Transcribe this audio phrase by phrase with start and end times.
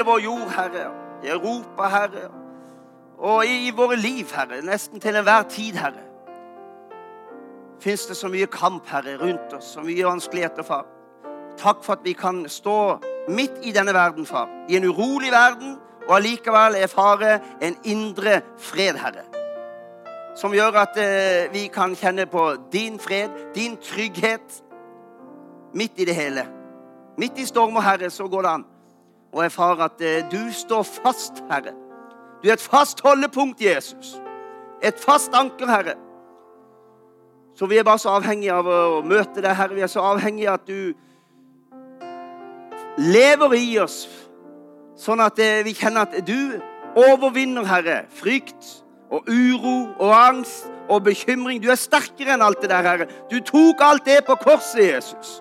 [0.00, 0.90] hele vår jord, Herre.
[1.22, 2.30] I Europa, Herre.
[3.18, 4.62] Og i, våre liv, Herre.
[4.62, 6.06] Nesten til enhver tid, Herre.
[7.80, 9.74] Fins det så mye kamp, Herre, rundt oss.
[9.74, 10.86] Så mye vanskeligheter, far.
[11.58, 14.48] Takk for at vi kan stå midt i denne verden, far.
[14.68, 15.76] I en urolig verden,
[16.08, 19.28] og allikevel erfare en indre fred, Herre.
[20.36, 24.62] Som gjør at eh, vi kan kjenne på din fred, din trygghet,
[25.74, 26.46] midt i det hele.
[27.18, 28.70] Midt i stormer, Herre, så går det an
[29.32, 31.74] å erfare at eh, du står fast, Herre.
[32.42, 34.16] Du er et fast holdepunkt, Jesus.
[34.82, 35.94] Et fast anker, Herre.
[37.54, 39.76] Så vi er bare så avhengige av å møte deg, Herre.
[39.76, 40.94] Vi er så avhengige av at du
[43.00, 44.02] lever i oss,
[44.98, 46.60] sånn at eh, vi kjenner at du
[46.98, 51.60] overvinner, Herre, frykt og uro og angst og bekymring.
[51.62, 53.06] Du er sterkere enn alt det der, Herre.
[53.30, 55.38] Du tok alt det på korset, Jesus.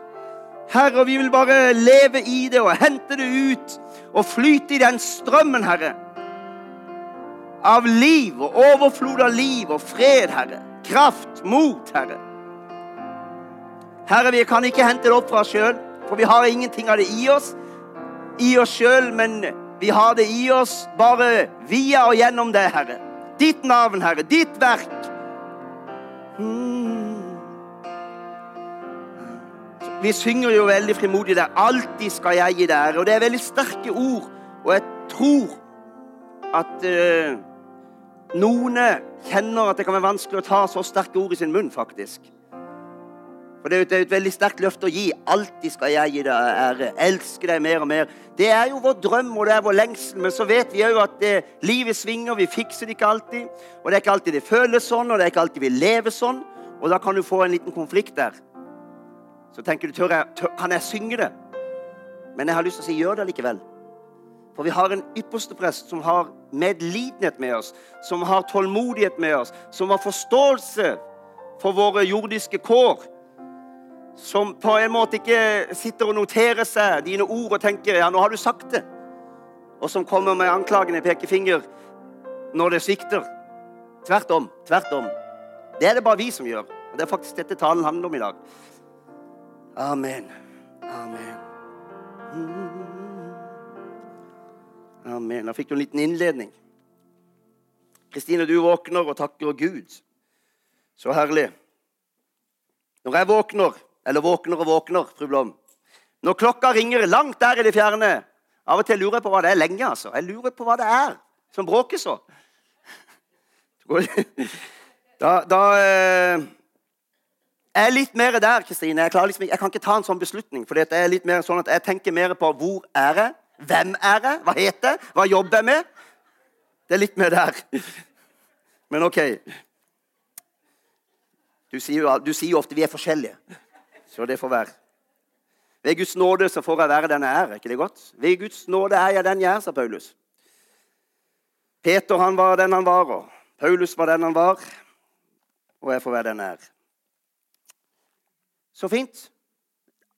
[0.70, 3.78] Herre, vi vil bare leve i det og hente det ut
[4.14, 5.96] og flyte i den strømmen, Herre.
[7.66, 10.62] Av liv og overflod av liv og fred, Herre.
[10.86, 12.20] Kraft, mot, Herre.
[14.10, 15.76] Herre, vi kan ikke hente det opp fra oss sjøl,
[16.08, 17.52] for vi har ingenting av det i oss.
[18.40, 19.42] I oss sjøl, men
[19.82, 22.98] vi har det i oss bare via og gjennom det, Herre.
[23.42, 24.26] Ditt navn, Herre.
[24.28, 24.90] Ditt verk.
[30.00, 31.52] Vi synger jo veldig frimodig der.
[31.60, 32.98] Alltid skal jeg gi deg.
[32.98, 34.30] Og det er veldig sterke ord.
[34.64, 35.58] Og jeg tror
[36.56, 37.36] at uh,
[38.40, 38.80] noen
[39.28, 42.32] kjenner at det kan være vanskelig å ta så sterke ord i sin munn, faktisk.
[43.60, 45.10] For det er, er et veldig sterkt løfte å gi.
[45.28, 46.92] Alltid skal jeg gi deg ære.
[47.10, 48.18] Elske deg mer og mer.
[48.40, 51.04] Det er jo vår drøm og det er vår lengsel, men så vet vi òg
[51.04, 51.34] at det,
[51.68, 52.40] livet svinger.
[52.40, 53.66] Vi fikser det ikke alltid.
[53.84, 56.16] Og det er ikke alltid det føles sånn, og det er ikke alltid vi lever
[56.16, 56.40] sånn.
[56.80, 58.40] Og da kan du få en liten konflikt der.
[59.56, 61.30] Så tenker du tør jeg, tør, kan jeg synge det?
[62.38, 63.60] Men jeg har lyst til å si gjør det likevel.
[64.56, 69.36] For vi har en ypperste prest som har medlidenhet med oss, som har tålmodighet med
[69.38, 70.90] oss, som har forståelse
[71.62, 73.04] for våre jordiske kår.
[74.20, 78.20] Som på en måte ikke sitter og noterer seg dine ord og tenker ja, nå
[78.20, 78.84] har du sagt det.
[79.80, 81.64] Og som kommer med anklagende pekefinger
[82.54, 83.24] når det svikter.
[84.08, 84.50] Tvert om.
[84.68, 85.08] Tvert om.
[85.80, 86.68] Det er det bare vi som gjør.
[86.68, 88.36] Og Det er faktisk dette talen handler om i dag.
[89.76, 90.32] Amen.
[90.82, 91.38] Amen.
[95.06, 95.46] Amen.
[95.46, 96.52] Da fikk du en liten innledning.
[98.14, 100.00] Kristine, du våkner og takker Gud.
[100.98, 101.50] Så herlig.
[103.06, 105.54] Når jeg våkner, eller våkner og våkner, fru Blom
[106.22, 108.10] Når klokka ringer langt der i det fjerne
[108.68, 109.86] Av og til lurer jeg på hva det er lenge.
[109.86, 110.12] altså.
[110.14, 111.16] Jeg lurer på hva det er
[111.56, 112.20] som bråker så.
[115.20, 116.44] Da, da eh,
[117.76, 119.06] jeg er litt mer der, Kristine.
[119.06, 120.66] Jeg, liksom, jeg, kan ikke ta en sånn beslutning.
[120.68, 123.36] For det er litt mer sånn at jeg tenker mer på hvor er jeg?
[123.70, 124.42] Hvem er jeg?
[124.46, 125.10] Hva heter jeg?
[125.16, 125.90] Hva jobber jeg med?
[126.90, 127.60] Det er litt mer der.
[128.90, 129.20] Men OK.
[131.70, 133.36] Du sier, jo, du sier jo ofte vi er forskjellige,
[134.10, 134.72] så det får være.
[135.86, 137.54] Ved Guds nåde så får jeg være den jeg er.
[137.56, 138.02] ikke det godt?
[138.18, 140.16] Ved Guds nåde er jeg den jeg er, sa Paulus.
[141.84, 144.58] Peter han var den han var, og Paulus var den han var.
[145.82, 146.79] Og jeg får være den jeg er.
[148.80, 149.32] Så fint.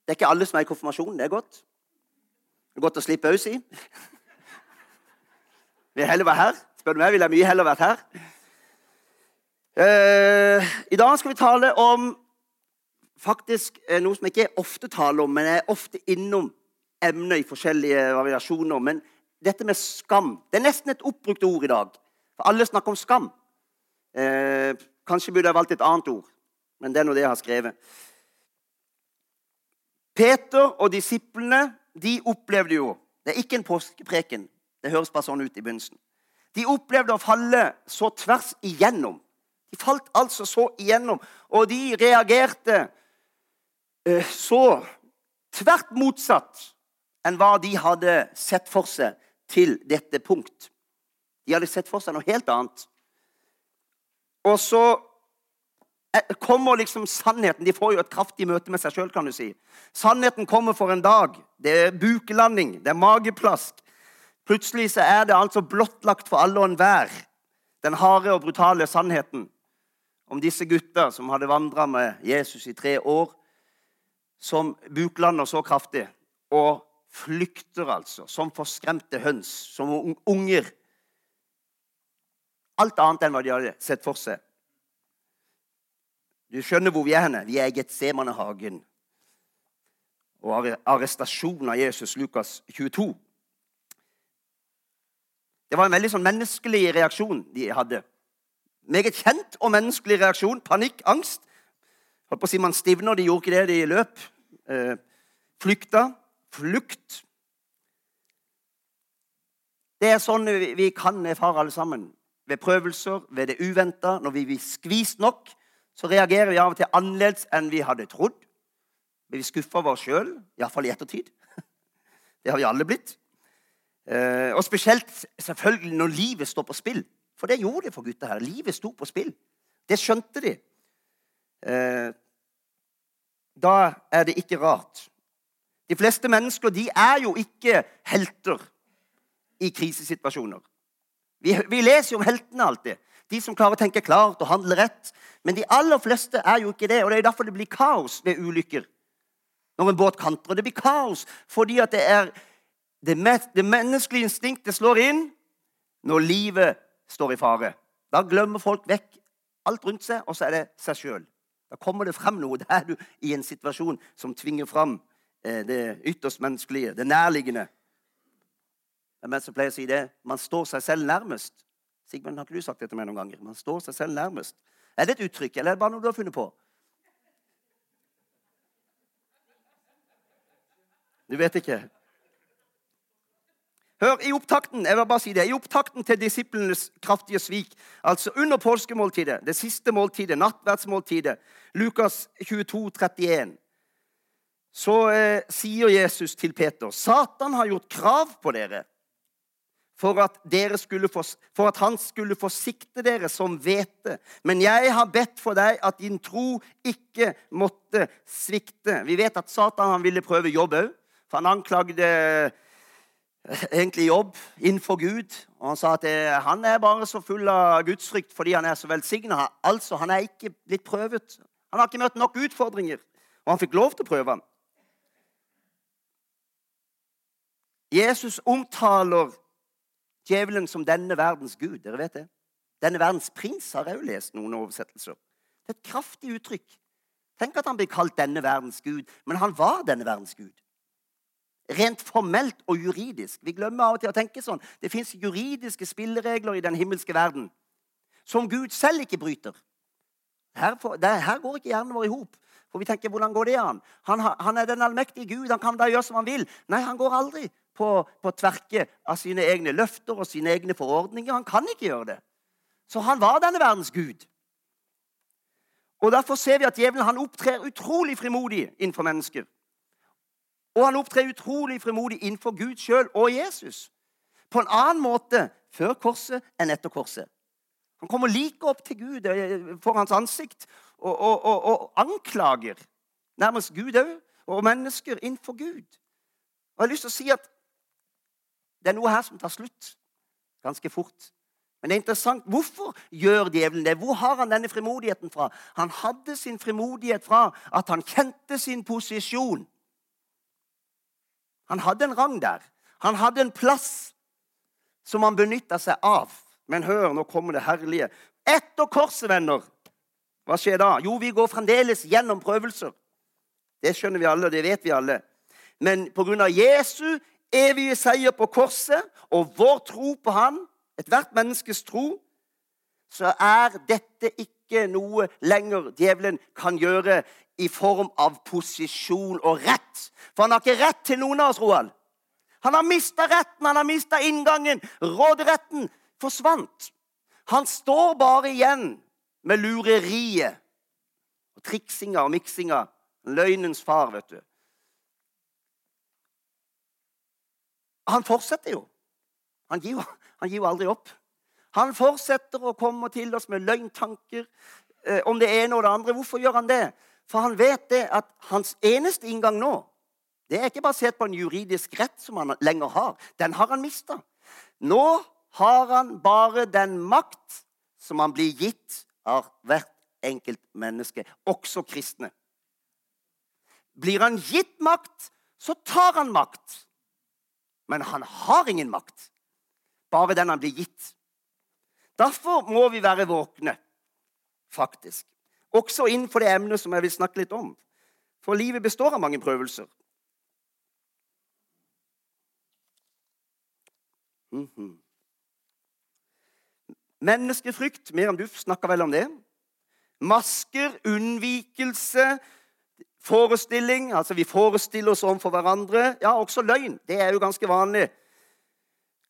[0.02, 1.18] Det er ikke alle som er i konfirmasjonen.
[1.18, 1.64] Det er godt.
[2.70, 3.56] Det er godt å slippe aus i.
[5.98, 6.60] Vil heller være her.
[6.78, 8.04] Spør du meg, vil jeg mye heller vært her.
[9.82, 12.12] Uh, I dag skal vi tale om
[13.18, 16.52] faktisk uh, noe som jeg ikke ofte taler om, men jeg er ofte innom
[17.02, 18.78] emner i forskjellige variasjoner.
[18.78, 19.02] Men
[19.42, 21.98] dette med skam Det er nesten et oppbrukt ord i dag.
[22.38, 23.28] For alle snakker om skam.
[24.14, 24.78] Uh,
[25.08, 26.30] kanskje burde jeg valgt et annet ord,
[26.78, 27.92] men det er nå det jeg har skrevet.
[30.14, 34.48] Peter og disiplene de opplevde jo Det er ikke en påskepreken.
[34.82, 35.94] Det høres bare sånn ut i begynnelsen.
[36.58, 39.20] De opplevde å falle så tvers igjennom.
[39.70, 41.20] De falt altså så igjennom,
[41.54, 42.80] og de reagerte
[44.04, 44.82] eh, så
[45.54, 46.64] tvert motsatt
[47.22, 49.14] enn hva de hadde sett for seg
[49.46, 50.72] til dette punkt.
[51.46, 52.88] De hadde sett for seg noe helt annet.
[54.50, 54.82] Og så
[56.40, 57.64] kommer liksom sannheten.
[57.64, 59.52] De får jo et kraftig møte med seg sjøl, kan du si.
[59.96, 61.38] Sannheten kommer for en dag.
[61.56, 63.80] Det er bukelanding, det er mageplask.
[64.48, 67.10] Plutselig så er det altså blottlagt for alle og enhver,
[67.82, 69.48] den harde og brutale sannheten
[70.32, 73.32] om disse gutta som hadde vandra med Jesus i tre år,
[74.40, 76.06] som buklander så kraftig
[76.52, 76.82] og
[77.12, 80.66] flykter, altså, som forskremte høns, som unger.
[82.80, 84.40] Alt annet enn hva de hadde sett for seg.
[86.52, 87.46] Du skjønner hvor vi er henne.
[87.48, 88.82] Vi er i Getsemanehagen.
[90.44, 93.06] Og arrestasjonen av Jesus, Lukas 22.
[95.70, 98.02] Det var en veldig sånn menneskelig reaksjon de hadde.
[98.84, 100.60] Meget kjent og menneskelig reaksjon.
[100.60, 101.40] Panikk, angst.
[102.28, 104.26] Holdt på å si Man stivner, de gjorde ikke det, de løp.
[104.68, 104.92] Eh,
[105.62, 106.04] flykta.
[106.52, 107.22] Flukt.
[110.02, 110.44] Det er sånn
[110.76, 112.10] vi kan erfare alle sammen.
[112.44, 114.18] Ved prøvelser, ved det uventa.
[114.20, 115.48] Når vi blir skvist nok,
[115.94, 118.36] så reagerer vi av og til annerledes enn vi hadde trodd.
[119.28, 120.30] Men vi skuffer over oss sjøl,
[120.60, 121.28] iallfall i ettertid.
[122.42, 123.16] Det har vi alle blitt.
[124.06, 127.04] Eh, og spesielt selvfølgelig når livet står på spill.
[127.38, 128.42] For det gjorde det for gutta her.
[128.42, 129.32] Livet sto på spill.
[129.88, 130.52] Det skjønte de.
[131.66, 132.10] Eh,
[133.62, 133.76] da
[134.12, 135.08] er det ikke rart.
[135.90, 138.62] De fleste mennesker de er jo ikke helter
[139.60, 140.60] i krisesituasjoner.
[141.42, 142.96] Vi, vi leser jo om heltene alltid.
[143.32, 145.12] De som klarer å tenke klart og handle rett.
[145.44, 147.02] Men de aller fleste er jo ikke det.
[147.04, 148.84] og Det er derfor det blir kaos ved ulykker.
[149.78, 150.58] Når en båt kantrer.
[150.58, 152.32] Det blir kaos fordi at det er
[153.02, 153.16] det,
[153.56, 155.22] det menneskelige instinktet slår inn
[156.06, 156.78] når livet
[157.10, 157.72] står i fare.
[158.12, 159.08] Da glemmer folk vekk
[159.66, 161.24] alt rundt seg, og så er det seg sjøl.
[161.70, 162.58] Da kommer det frem noe.
[162.60, 162.94] Da er du
[163.24, 164.98] i en situasjon som tvinger frem
[165.44, 165.80] eh, det
[166.10, 167.66] ytterst menneskelige, det nærliggende.
[169.22, 170.02] Det er som pleier å si det?
[170.26, 171.54] Man står seg selv nærmest.
[172.12, 173.40] Sigmund, har ikke du sagt dette med noen ganger?
[173.40, 174.56] Man står seg selv nærmest.
[175.00, 176.44] Er det et uttrykk, eller er det bare noe du har funnet på?
[181.32, 181.78] Du vet ikke.
[184.02, 187.72] Hør, i opptakten jeg vil bare si det, i opptakten til disiplenes kraftige svik,
[188.04, 191.38] altså under påskemåltidet, det siste måltidet, nattverdsmåltidet,
[191.78, 193.56] Lukas 22, 31,
[194.72, 198.84] så eh, sier Jesus til Peter.: Satan har gjort krav på dere
[200.02, 200.40] for at,
[201.12, 201.22] få,
[201.54, 204.18] for at, han skulle forsikte dere som hvete.
[204.44, 209.02] Men jeg har bedt for deg at din tro ikke måtte svikte.
[209.06, 210.90] Vi vet at Satan ville prøve jobb òg,
[211.30, 215.38] for han anklagde eh, egentlig jobb innenfor Gud.
[215.60, 218.66] Og han sa at det, eh, han er bare så full av gudsfrykt fordi han
[218.66, 219.46] er så velsigna.
[219.62, 221.38] Altså, han er ikke blitt prøvet.
[221.70, 222.98] Han har ikke møtt nok utfordringer,
[223.46, 224.42] og han fikk lov til å prøve ham.
[227.92, 229.30] Jesus omtaler
[230.28, 231.78] djevelen som denne verdens gud.
[231.84, 232.26] Dere vet det?
[232.82, 235.14] Denne verdens prins har jeg jo lest noen oversettelser.
[235.62, 236.78] Det er et kraftig uttrykk.
[237.38, 240.54] Tenk at han blir kalt denne verdens gud, men han var denne verdens gud.
[241.70, 243.38] Rent formelt og juridisk.
[243.42, 244.60] Vi glemmer av og til å tenke sånn.
[244.82, 247.48] Det fins juridiske spilleregler i den himmelske verden
[248.24, 249.54] som Gud selv ikke bryter.
[250.54, 252.36] Her, for, der, her går ikke hjernen vår i hop.
[252.70, 253.80] For vi tenker, hvordan går det an?
[254.08, 255.50] Han, han, er den allmektige Gud.
[255.50, 256.44] Han kan da gjøre som han vil.
[256.68, 261.32] Nei, han går aldri på, på tverke av sine egne løfter og sine egne forordninger.
[261.32, 262.18] Han kan ikke gjøre det.
[262.88, 264.26] Så han var denne verdens gud.
[266.02, 269.44] Og Derfor ser vi at djevelen han opptrer utrolig frimodig innenfor mennesker.
[270.74, 273.90] Og han opptrer utrolig frimodig innenfor Gud sjøl og Jesus.
[274.50, 277.28] På en annen måte før korset enn etter korset.
[278.02, 280.66] Han kommer like opp til Gud eh, for hans ansikt
[280.98, 282.80] og, og, og, og anklager
[283.38, 285.86] nærmest Gud òg, og mennesker innenfor Gud.
[286.76, 287.46] Og Jeg har lyst til å si at
[288.82, 289.94] det er noe her som tar slutt
[290.62, 291.32] ganske fort.
[291.82, 292.44] Men det er interessant.
[292.46, 293.96] Hvorfor gjør djevelen det?
[293.98, 295.48] Hvor har han denne frimodigheten fra?
[295.74, 299.66] Han hadde sin frimodighet fra at han kjente sin posisjon.
[301.68, 302.62] Han hadde en rang der.
[303.02, 304.14] Han hadde en plass
[305.04, 306.30] som han benytta seg av.
[306.70, 308.08] Men hør, nå kommer det herlige.
[308.46, 309.62] Etter korset, venner,
[310.46, 310.96] hva skjer da?
[311.02, 312.92] Jo, vi går fremdeles gjennom prøvelser.
[313.82, 315.18] Det skjønner vi alle, det vet vi alle.
[315.82, 316.46] Men pga.
[316.46, 317.18] Jesu
[317.52, 320.60] evige seier på korset og vår tro på Han,
[320.98, 322.18] ethvert menneskes tro,
[323.12, 327.22] så er dette ikke noe lenger djevelen kan gjøre
[327.60, 330.06] i form av posisjon og rett.
[330.32, 331.90] For han har ikke rett til noen av oss, Roald.
[332.62, 334.80] Han har mista retten, han har mista inngangen.
[335.02, 335.88] Råderetten
[336.22, 336.92] forsvant.
[337.50, 338.94] Han står bare igjen
[339.42, 340.60] med lureriet
[341.58, 342.84] og triksinga og miksinga.
[343.26, 344.38] Løgnens far, vet du.
[348.10, 348.84] Han fortsetter jo.
[349.70, 350.02] Han gir
[350.42, 351.06] han gir jo aldri opp.
[351.78, 354.42] Han fortsetter å komme til oss med løgntanker
[355.06, 356.14] eh, om det ene og det andre.
[356.16, 356.90] Hvorfor gjør han det?
[357.30, 359.76] For han vet det at hans eneste inngang nå
[360.50, 363.14] det er ikke basert på en juridisk rett som han lenger har.
[363.40, 364.18] Den har han mista.
[364.84, 365.22] Nå
[365.56, 367.62] har han bare den makt
[367.96, 369.88] som han blir gitt av hvert
[370.20, 372.28] enkelt menneske, også kristne.
[373.96, 376.82] Blir han gitt makt, så tar han makt.
[377.88, 379.30] Men han har ingen makt,
[380.10, 381.14] bare den han blir gitt.
[382.18, 383.76] Derfor må vi være våkne,
[384.70, 385.26] faktisk.
[385.72, 387.72] Også innenfor det emnet som jeg vil snakke litt om.
[388.44, 389.86] For livet består av mange prøvelser.
[394.52, 394.98] Mm -hmm.
[397.20, 398.14] Menneskefrykt.
[398.14, 399.28] Miriam, du snakka vel om det?
[400.20, 402.38] Masker, unnvikelse,
[403.22, 404.12] forestilling.
[404.12, 406.16] Altså vi forestiller oss overfor hverandre.
[406.22, 407.00] Ja, også løgn.
[407.08, 408.08] Det er jo ganske vanlig.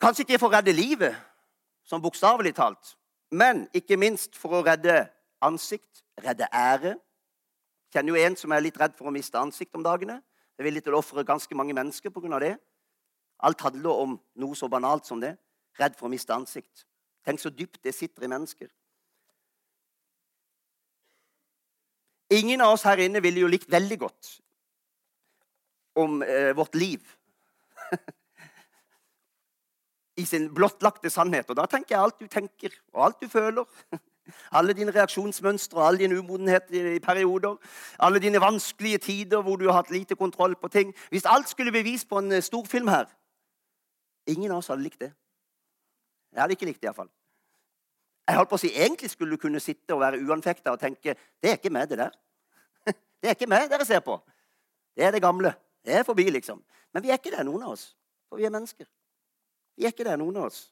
[0.01, 1.15] Kanskje ikke for å redde livet,
[1.87, 2.97] som bokstavelig talt,
[3.31, 5.05] men ikke minst for å redde
[5.43, 6.97] ansikt, redde ære.
[7.93, 10.19] Kjenner jo en som er litt redd for å miste ansikt om dagene.
[10.57, 12.39] Det er villig til å ofre ganske mange mennesker pga.
[12.41, 12.57] det.
[13.43, 15.37] Alt handler om noe så banalt som det.
[15.79, 16.87] Redd for å miste ansikt.
[17.25, 18.69] Tenk så dypt det sitter i mennesker.
[22.33, 24.37] Ingen av oss her inne ville jo likt veldig godt
[26.01, 27.03] om eh, vårt liv
[30.23, 31.51] i sin blottlagte sannhet.
[31.51, 33.69] Og da tenker jeg alt du tenker, og alt du føler.
[34.55, 37.57] Alle dine reaksjonsmønstre all din umodenhet i perioder.
[37.99, 40.93] Alle dine vanskelige tider hvor du har hatt lite kontroll på ting.
[41.11, 43.11] Hvis alt skulle bli vist på en eh, storfilm her
[44.31, 45.11] Ingen av oss hadde likt det.
[46.33, 47.11] Jeg hadde ikke likt det iallfall.
[48.29, 51.15] Jeg holdt på å si, Egentlig skulle du kunne sitte og være uanfekta og tenke
[51.15, 52.15] det er ikke meg, det der.
[53.23, 54.17] Det er ikke meg dere ser på.
[54.97, 55.55] Det er det gamle.
[55.85, 56.63] Det er forbi, liksom.
[56.95, 57.93] Men vi er ikke det, noen av oss.
[58.29, 58.87] For vi er mennesker.
[59.77, 60.65] Vi er ikke det, noen av oss.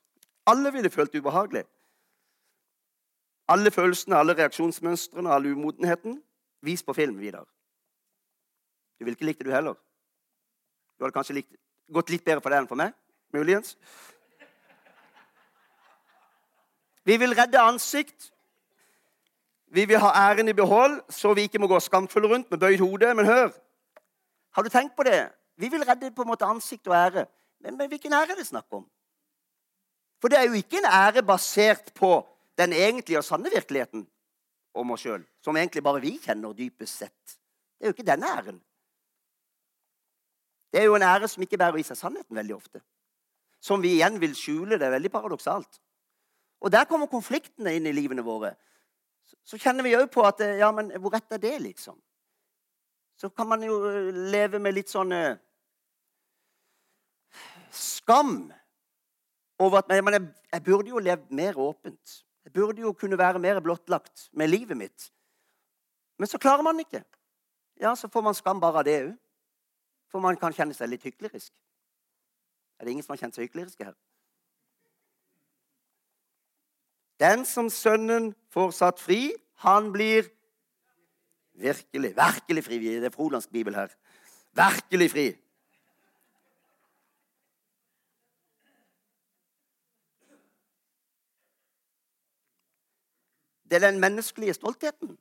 [0.51, 1.65] Alle ville følt ubehagelig.
[3.51, 6.21] Alle følelsene, alle reaksjonsmønstrene, all umodenheten.
[6.63, 7.47] Vis på film, Vidar.
[8.99, 9.79] Du ville ikke likt det, du heller.
[10.99, 11.55] Du hadde kanskje likt,
[11.91, 12.95] gått litt bedre for deg enn for meg.
[13.35, 13.77] Muligens.
[17.05, 18.33] Vi vil redde ansikt.
[19.73, 22.79] Vi vil ha æren i behold, så vi ikke må gå skamfulle rundt med bøyd
[22.79, 23.15] hode.
[23.15, 23.51] Men hør,
[24.53, 25.29] har du tenkt på det?
[25.57, 27.27] Vi vil redde på en måte ansikt og ære.
[27.61, 28.87] Men, men hvilken ære er det snakk om?
[30.21, 32.27] For det er jo ikke en ære basert på
[32.59, 34.07] den egentlige og sanne virkeligheten
[34.75, 37.37] om oss sjøl, som egentlig bare vi kjenner dypest sett.
[37.79, 38.59] Det er jo ikke den æren.
[40.73, 42.83] Det er jo en ære som ikke bærer i seg sannheten veldig ofte.
[43.61, 44.79] Som vi igjen vil skjule.
[44.79, 45.81] Det er veldig paradoksalt.
[46.61, 48.55] Og der kommer konfliktene inn i livene våre.
[49.47, 51.97] Så kjenner vi òg på at ja, men hvor rett er det, liksom?
[53.21, 53.77] Så kan man jo
[54.33, 55.13] leve med litt sånn
[57.71, 58.51] skam
[59.61, 62.21] over at men jeg, jeg burde jo levd mer åpent.
[62.45, 65.11] Jeg burde jo kunne være mer blottlagt med livet mitt.
[66.19, 67.03] Men så klarer man ikke.
[67.81, 69.13] Ja, så får man skam bare av det òg.
[70.11, 71.53] For man kan kjenne seg litt hyklerisk.
[72.81, 73.95] Er det ingen som har kjent seg hykleriske her?
[77.21, 80.29] Den som Sønnen får satt fri, han blir
[81.53, 82.79] virkelig, virkelig fri.
[82.79, 83.93] Det er frolandsk bibel her.
[84.57, 85.27] Virkelig fri.
[93.71, 95.19] Det er den menneskelige stoltheten.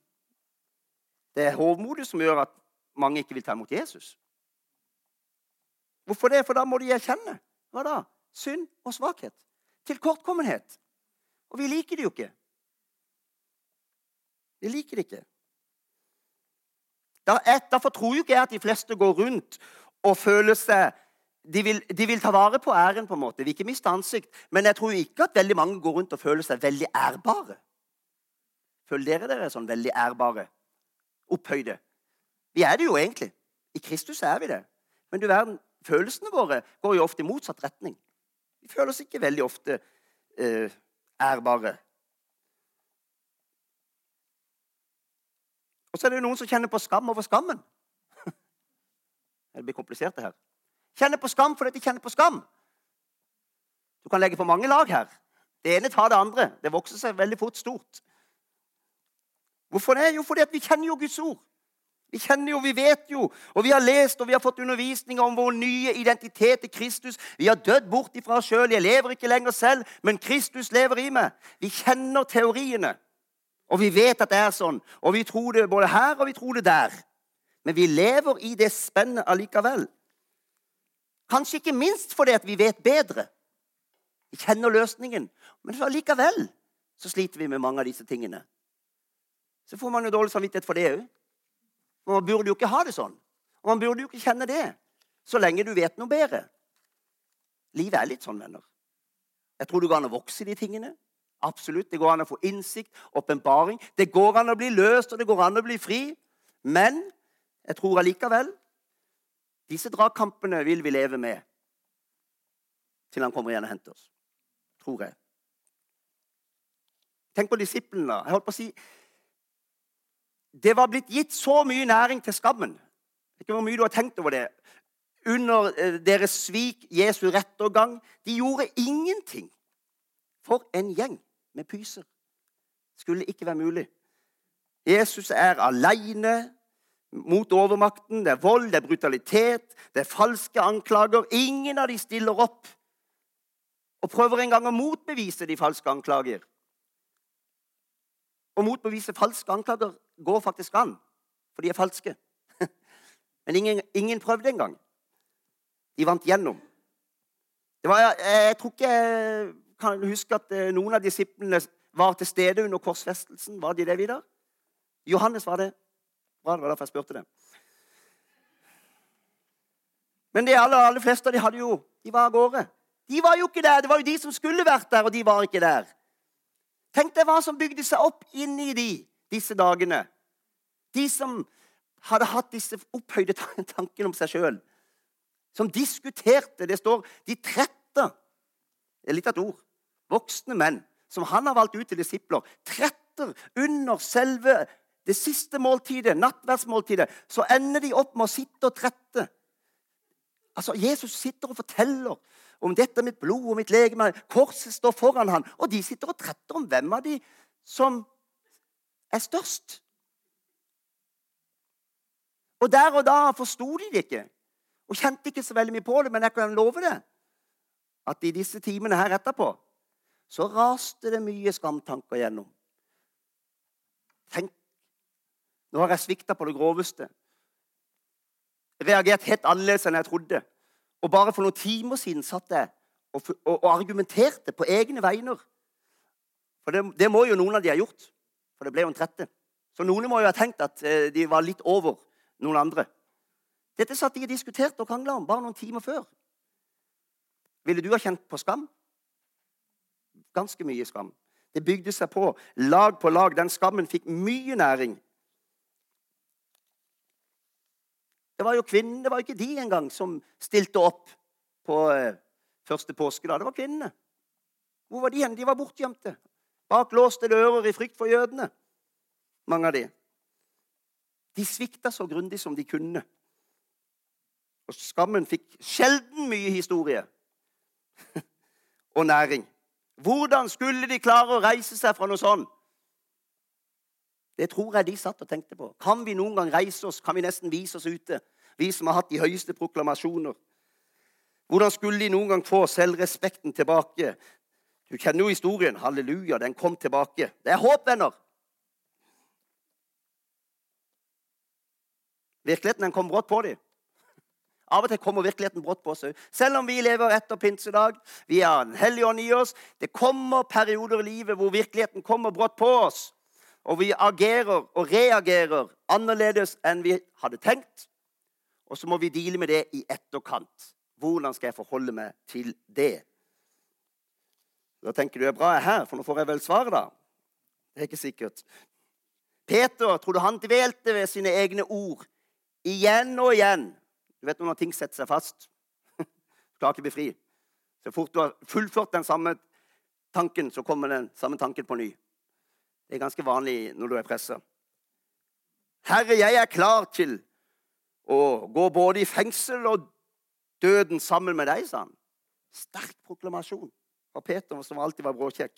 [1.35, 2.55] Det er hovmodet som gjør at
[2.97, 4.19] mange ikke vil ta imot Jesus.
[6.05, 6.45] Hvorfor det?
[6.45, 7.37] For da må de erkjenne
[7.69, 7.99] hva da?
[8.33, 9.33] synd og svakhet.
[9.85, 10.79] Tilkortkommenhet.
[11.49, 12.31] Og vi liker det jo ikke.
[14.59, 15.25] Vi liker det ikke.
[17.71, 19.59] Derfor tror jo ikke jeg at de fleste går rundt
[20.03, 20.91] og føler seg
[21.53, 23.37] de vil, de vil, ta vare på æren, på en måte.
[23.37, 24.29] Vi vil ikke miste ansikt.
[24.51, 27.55] Men jeg tror ikke at veldig mange går rundt og føler seg veldig ærbare.
[28.89, 30.45] Føler dere dere sånn veldig ærbare?
[31.31, 31.77] Opphøyde?
[32.53, 33.31] Vi er det jo egentlig.
[33.73, 34.59] I Kristus er vi det.
[35.11, 37.95] Men du verden, følelsene våre går jo ofte i motsatt retning.
[38.61, 39.79] Vi føler oss ikke veldig ofte
[40.37, 40.69] eh,
[41.21, 41.77] ærbare.
[45.91, 47.59] Og så er det jo noen som kjenner på skam over skammen.
[49.53, 50.35] Det blir komplisert, det her.
[50.99, 52.41] Kjenner på skam fordi de kjenner på skam.
[54.03, 55.07] Du kan legge på mange lag her.
[55.63, 56.51] Det ene tar det andre.
[56.63, 58.01] Det vokser seg veldig fort stort.
[59.69, 60.15] Hvorfor det?
[60.15, 61.48] Jo, fordi vi kjenner jo Guds ord.
[62.11, 65.19] Vi kjenner jo, vi vet jo, og vi har lest og vi har fått undervisning
[65.21, 67.19] om vår nye identitet i Kristus.
[67.37, 68.71] Vi har dødd bort ifra oss sjøl.
[68.73, 71.37] Jeg lever ikke lenger selv, men Kristus lever i meg.
[71.61, 72.95] Vi kjenner teoriene,
[73.69, 74.81] og vi vet at det er sånn.
[75.05, 76.93] Og vi tror det både her og vi tror det der.
[77.65, 79.85] Men vi lever i det spennet allikevel.
[81.29, 83.27] Kanskje ikke minst fordi vi vet bedre.
[84.33, 85.29] Vi kjenner løsningen.
[85.63, 86.47] Men allikevel
[86.97, 88.41] så sliter vi med mange av disse tingene
[89.69, 91.01] så får man jo dårlig samvittighet for det òg.
[92.09, 93.13] Man burde jo ikke ha det sånn.
[93.61, 94.63] Og man burde jo ikke kjenne det
[95.29, 96.45] så lenge du vet noe bedre.
[97.77, 98.63] Livet er litt sånn, venner.
[99.59, 100.93] Jeg tror det går an å vokse i de tingene.
[101.45, 101.89] Absolutt.
[101.91, 103.77] Det går an å få innsikt, åpenbaring.
[103.99, 106.01] Det går an å bli løst, og det går an å bli fri.
[106.63, 107.03] Men
[107.67, 108.49] jeg tror allikevel
[109.69, 111.45] disse dragkampene vil vi leve med
[113.13, 114.07] til han kommer igjen og henter oss.
[114.81, 115.13] Tror jeg.
[117.37, 118.21] Tenk på disiplene.
[118.25, 118.67] Jeg holdt på å si,
[120.53, 122.79] det var blitt gitt så mye næring til skammen.
[123.39, 124.47] Ikke hvor mye du har tenkt over det.
[125.27, 127.99] Under eh, deres svik, Jesu rettergang.
[128.25, 129.51] De gjorde ingenting.
[130.45, 131.19] For en gjeng
[131.55, 132.03] med pyser.
[132.97, 133.87] Skulle ikke være mulig.
[134.87, 136.51] Jesus er aleine
[137.11, 138.25] mot overmakten.
[138.25, 141.23] Det er vold, det er brutalitet, det er falske anklager.
[141.31, 142.67] Ingen av de stiller opp
[144.01, 146.39] og prøver en gang å motbevise de falske anklager.
[148.55, 149.93] Å motbevise falske anklager
[150.25, 150.95] går faktisk an,
[151.55, 152.15] for de er falske.
[153.45, 154.77] Men ingen, ingen prøvde engang.
[155.97, 156.61] De vant gjennom.
[157.83, 161.61] Var, jeg tror ikke jeg kan huske at eh, noen av disiplene
[161.95, 163.61] var til stede under korsfestelsen.
[163.61, 164.21] Var de det, Vidar?
[165.07, 165.71] Johannes var det.
[166.43, 167.23] Bra, det var derfor jeg spurte det.
[170.33, 172.65] Men de aller, aller fleste de hadde jo, de var av gårde.
[173.09, 173.81] De var jo ikke der.
[173.81, 175.87] Det var jo de som skulle vært der, og de var ikke der.
[176.93, 178.91] Tenk deg hva som bygde seg opp inni de
[179.31, 180.03] disse dagene.
[180.95, 181.41] De som
[182.09, 184.59] hadde hatt disse opphøyde tankene om seg sjøl.
[185.55, 186.67] Som diskuterte.
[186.69, 188.05] Det står de trette.
[189.03, 189.57] Det er litt av et ord.
[190.09, 192.45] Voksne menn som han har valgt ut til disipler.
[192.65, 194.61] Tretter under selve
[195.09, 197.09] det siste måltidet, nattverdsmåltidet.
[197.29, 199.25] Så ender de opp med å sitte og trette.
[200.59, 202.17] Altså, Jesus sitter og forteller
[202.61, 204.11] om dette mitt blod og mitt legeme.
[204.29, 207.15] Korset står foran ham, og de sitter og tretter om hvem av de
[207.65, 208.03] som
[209.11, 209.79] er størst.
[212.59, 214.25] Og der og da forsto de det ikke
[214.89, 216.95] og kjente ikke så veldig mye på det, men jeg kan love det
[218.09, 219.51] at i disse timene her etterpå
[220.29, 222.47] så raste det mye skamtanker gjennom.
[224.33, 224.51] Tenk,
[225.73, 227.07] nå har jeg svikta på det groveste.
[228.81, 230.41] Reagert helt annerledes enn jeg trodde.
[231.01, 232.69] Og bare for noen timer siden satt jeg
[233.13, 235.39] og, og, og argumenterte på egne vegner.
[236.63, 238.09] For det, det, må jo noen av de ha gjort,
[238.59, 239.29] for det ble jo en trette.
[239.71, 241.95] Så noen må jo ha tenkt at eh, de var litt over
[242.43, 242.83] noen andre.
[243.79, 246.03] Dette satt de og diskuterte og krangla om bare noen timer før.
[247.63, 248.65] Ville du ha kjent på skam?
[250.35, 251.13] Ganske mye skam.
[251.55, 252.33] Det bygde seg på
[252.67, 253.35] lag på lag.
[253.37, 254.97] Den skammen fikk mye næring.
[258.39, 261.09] Det var jo kvinnene, det var jo ikke de engang som stilte opp
[261.67, 262.19] på eh,
[262.67, 263.39] første påskedag.
[263.39, 263.91] Det var kvinnene.
[264.89, 265.35] Hvor var de hen?
[265.35, 266.15] De var bortgjemte.
[266.69, 268.49] Bak låste dører i frykt for jødene,
[269.49, 269.85] mange av de.
[271.35, 273.01] De svikta så grundig som de kunne.
[274.69, 277.01] Og skammen fikk sjelden mye historie
[278.97, 279.47] og næring.
[279.99, 282.47] Hvordan skulle de klare å reise seg fra noe sånt?
[284.39, 285.73] Det tror jeg de satt og tenkte på.
[285.81, 287.01] Kan vi noen gang reise oss?
[287.03, 288.21] Kan vi nesten vise oss ute?
[288.57, 290.37] Vi som har hatt de høyeste proklamasjoner.
[291.49, 294.13] Hvordan skulle de noen gang få selvrespekten tilbake?
[294.87, 295.75] Du kjenner jo historien.
[295.75, 297.31] Halleluja, den kom tilbake.
[297.43, 298.15] Det er håp, venner.
[302.47, 303.59] Virkeligheten den kom brått på dem.
[304.69, 306.17] Av og til kommer virkeligheten brått på oss òg.
[306.31, 307.97] Selv om vi lever etter pinsedag,
[308.29, 309.55] vi har en hellig ånd i oss.
[309.81, 313.07] Det kommer perioder i livet hvor virkeligheten kommer brått på oss.
[313.65, 317.87] Og vi agerer og reagerer annerledes enn vi hadde tenkt.
[318.69, 320.69] Og så må vi deale med det i etterkant.
[321.01, 323.01] Hvordan skal jeg forholde meg til det?
[324.85, 326.71] Da tenker du det er bra jeg er her, for nå får jeg vel svaret,
[326.75, 326.85] da.
[327.73, 328.45] Det er ikke sikkert.
[329.49, 332.05] Peter trodde han dvelte ved sine egne ord
[332.69, 333.69] igjen og igjen.
[334.19, 335.49] Du vet når ting setter seg fast.
[336.05, 337.07] Du klarer ikke å bli fri.
[337.83, 339.37] Så fort du har fullført den samme
[340.13, 341.89] tanken, så kommer den samme tanken på ny.
[342.89, 344.39] Det er ganske vanlig når du er pressa.
[345.87, 347.19] Herre, jeg er klar til
[348.09, 349.87] å gå både i fengsel og
[350.61, 351.93] døden sammen med deg, sa han.
[352.51, 353.69] Sterk proklamasjon
[354.11, 355.53] fra Peter, som alltid var bråkjekk.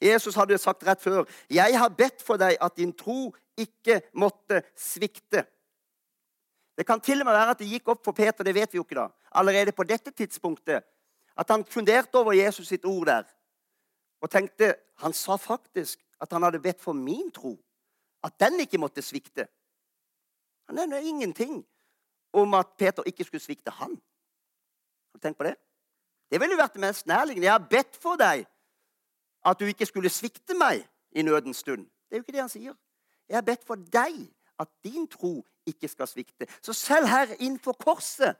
[0.00, 4.62] Jesus hadde sagt rett før, 'Jeg har bedt for deg at din tro ikke måtte
[4.76, 5.44] svikte'.
[6.80, 8.78] Det kan til og med være at det gikk opp for Peter, det vet vi
[8.78, 10.80] jo ikke da, allerede på dette tidspunktet,
[11.36, 13.26] at han funderte over Jesus sitt ord der
[14.20, 17.58] og tenkte Han sa faktisk at han hadde bedt for min tro.
[18.24, 19.46] At den ikke måtte svikte.
[20.66, 21.66] Han nevner ingenting
[22.32, 23.90] om at Peter ikke skulle svikte han.
[23.90, 25.54] Har du tenkt på det?
[26.30, 27.46] Det ville vært det mest nærliggende.
[27.46, 28.44] Jeg har bedt for deg
[29.44, 31.86] at du ikke skulle svikte meg i nødens stund.
[32.08, 32.76] Det er jo ikke det han sier.
[33.28, 34.28] Jeg har bedt for deg
[34.60, 36.46] at din tro ikke skal svikte.
[36.62, 38.36] Så selv her innenfor korset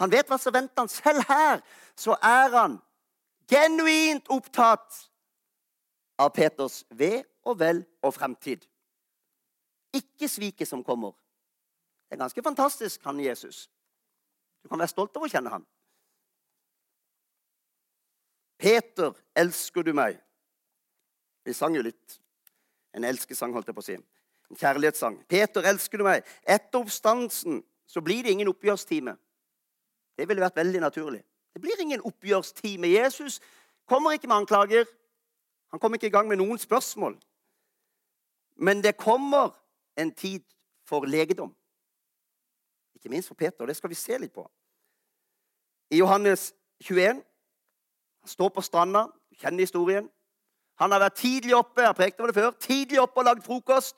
[0.00, 0.88] Han vet hva som venter han.
[0.88, 1.60] Selv her
[2.00, 2.78] så er han
[3.46, 4.96] genuint opptatt
[6.18, 8.64] av Peters ve og vel og fremtid.
[9.92, 11.12] Ikke sviket som kommer.
[12.08, 13.70] Det er ganske fantastisk, han Jesus.
[14.62, 15.66] Du kan være stolt over å kjenne han.
[18.62, 20.20] Peter, elsker du meg?
[21.44, 22.18] Vi sang jo litt.
[22.94, 23.96] En elskesang, holdt jeg på å si.
[24.58, 25.18] Kjærlighetssang.
[25.28, 26.26] Peter, elsker du meg?
[26.48, 29.16] Etter oppstandelsen så blir det ingen oppgjørstime.
[30.16, 31.22] Det ville vært veldig naturlig.
[31.54, 32.88] Det blir ingen oppgjørstime.
[32.88, 33.40] Jesus
[33.88, 34.84] kommer ikke med anklager.
[35.70, 37.16] Han kommer ikke i gang med noen spørsmål.
[38.56, 39.50] Men det kommer
[39.96, 40.40] en tid
[40.84, 41.54] for legedom.
[42.94, 43.66] Ikke minst for Peter.
[43.66, 44.44] Det skal vi se litt på.
[45.90, 47.22] I Johannes 21
[48.22, 49.06] Han står på stranda.
[49.30, 50.10] Du kjenner historien.
[50.78, 53.42] Han har vært tidlig oppe jeg har prekt om det før, tidlig oppe og lagd
[53.44, 53.96] frokost.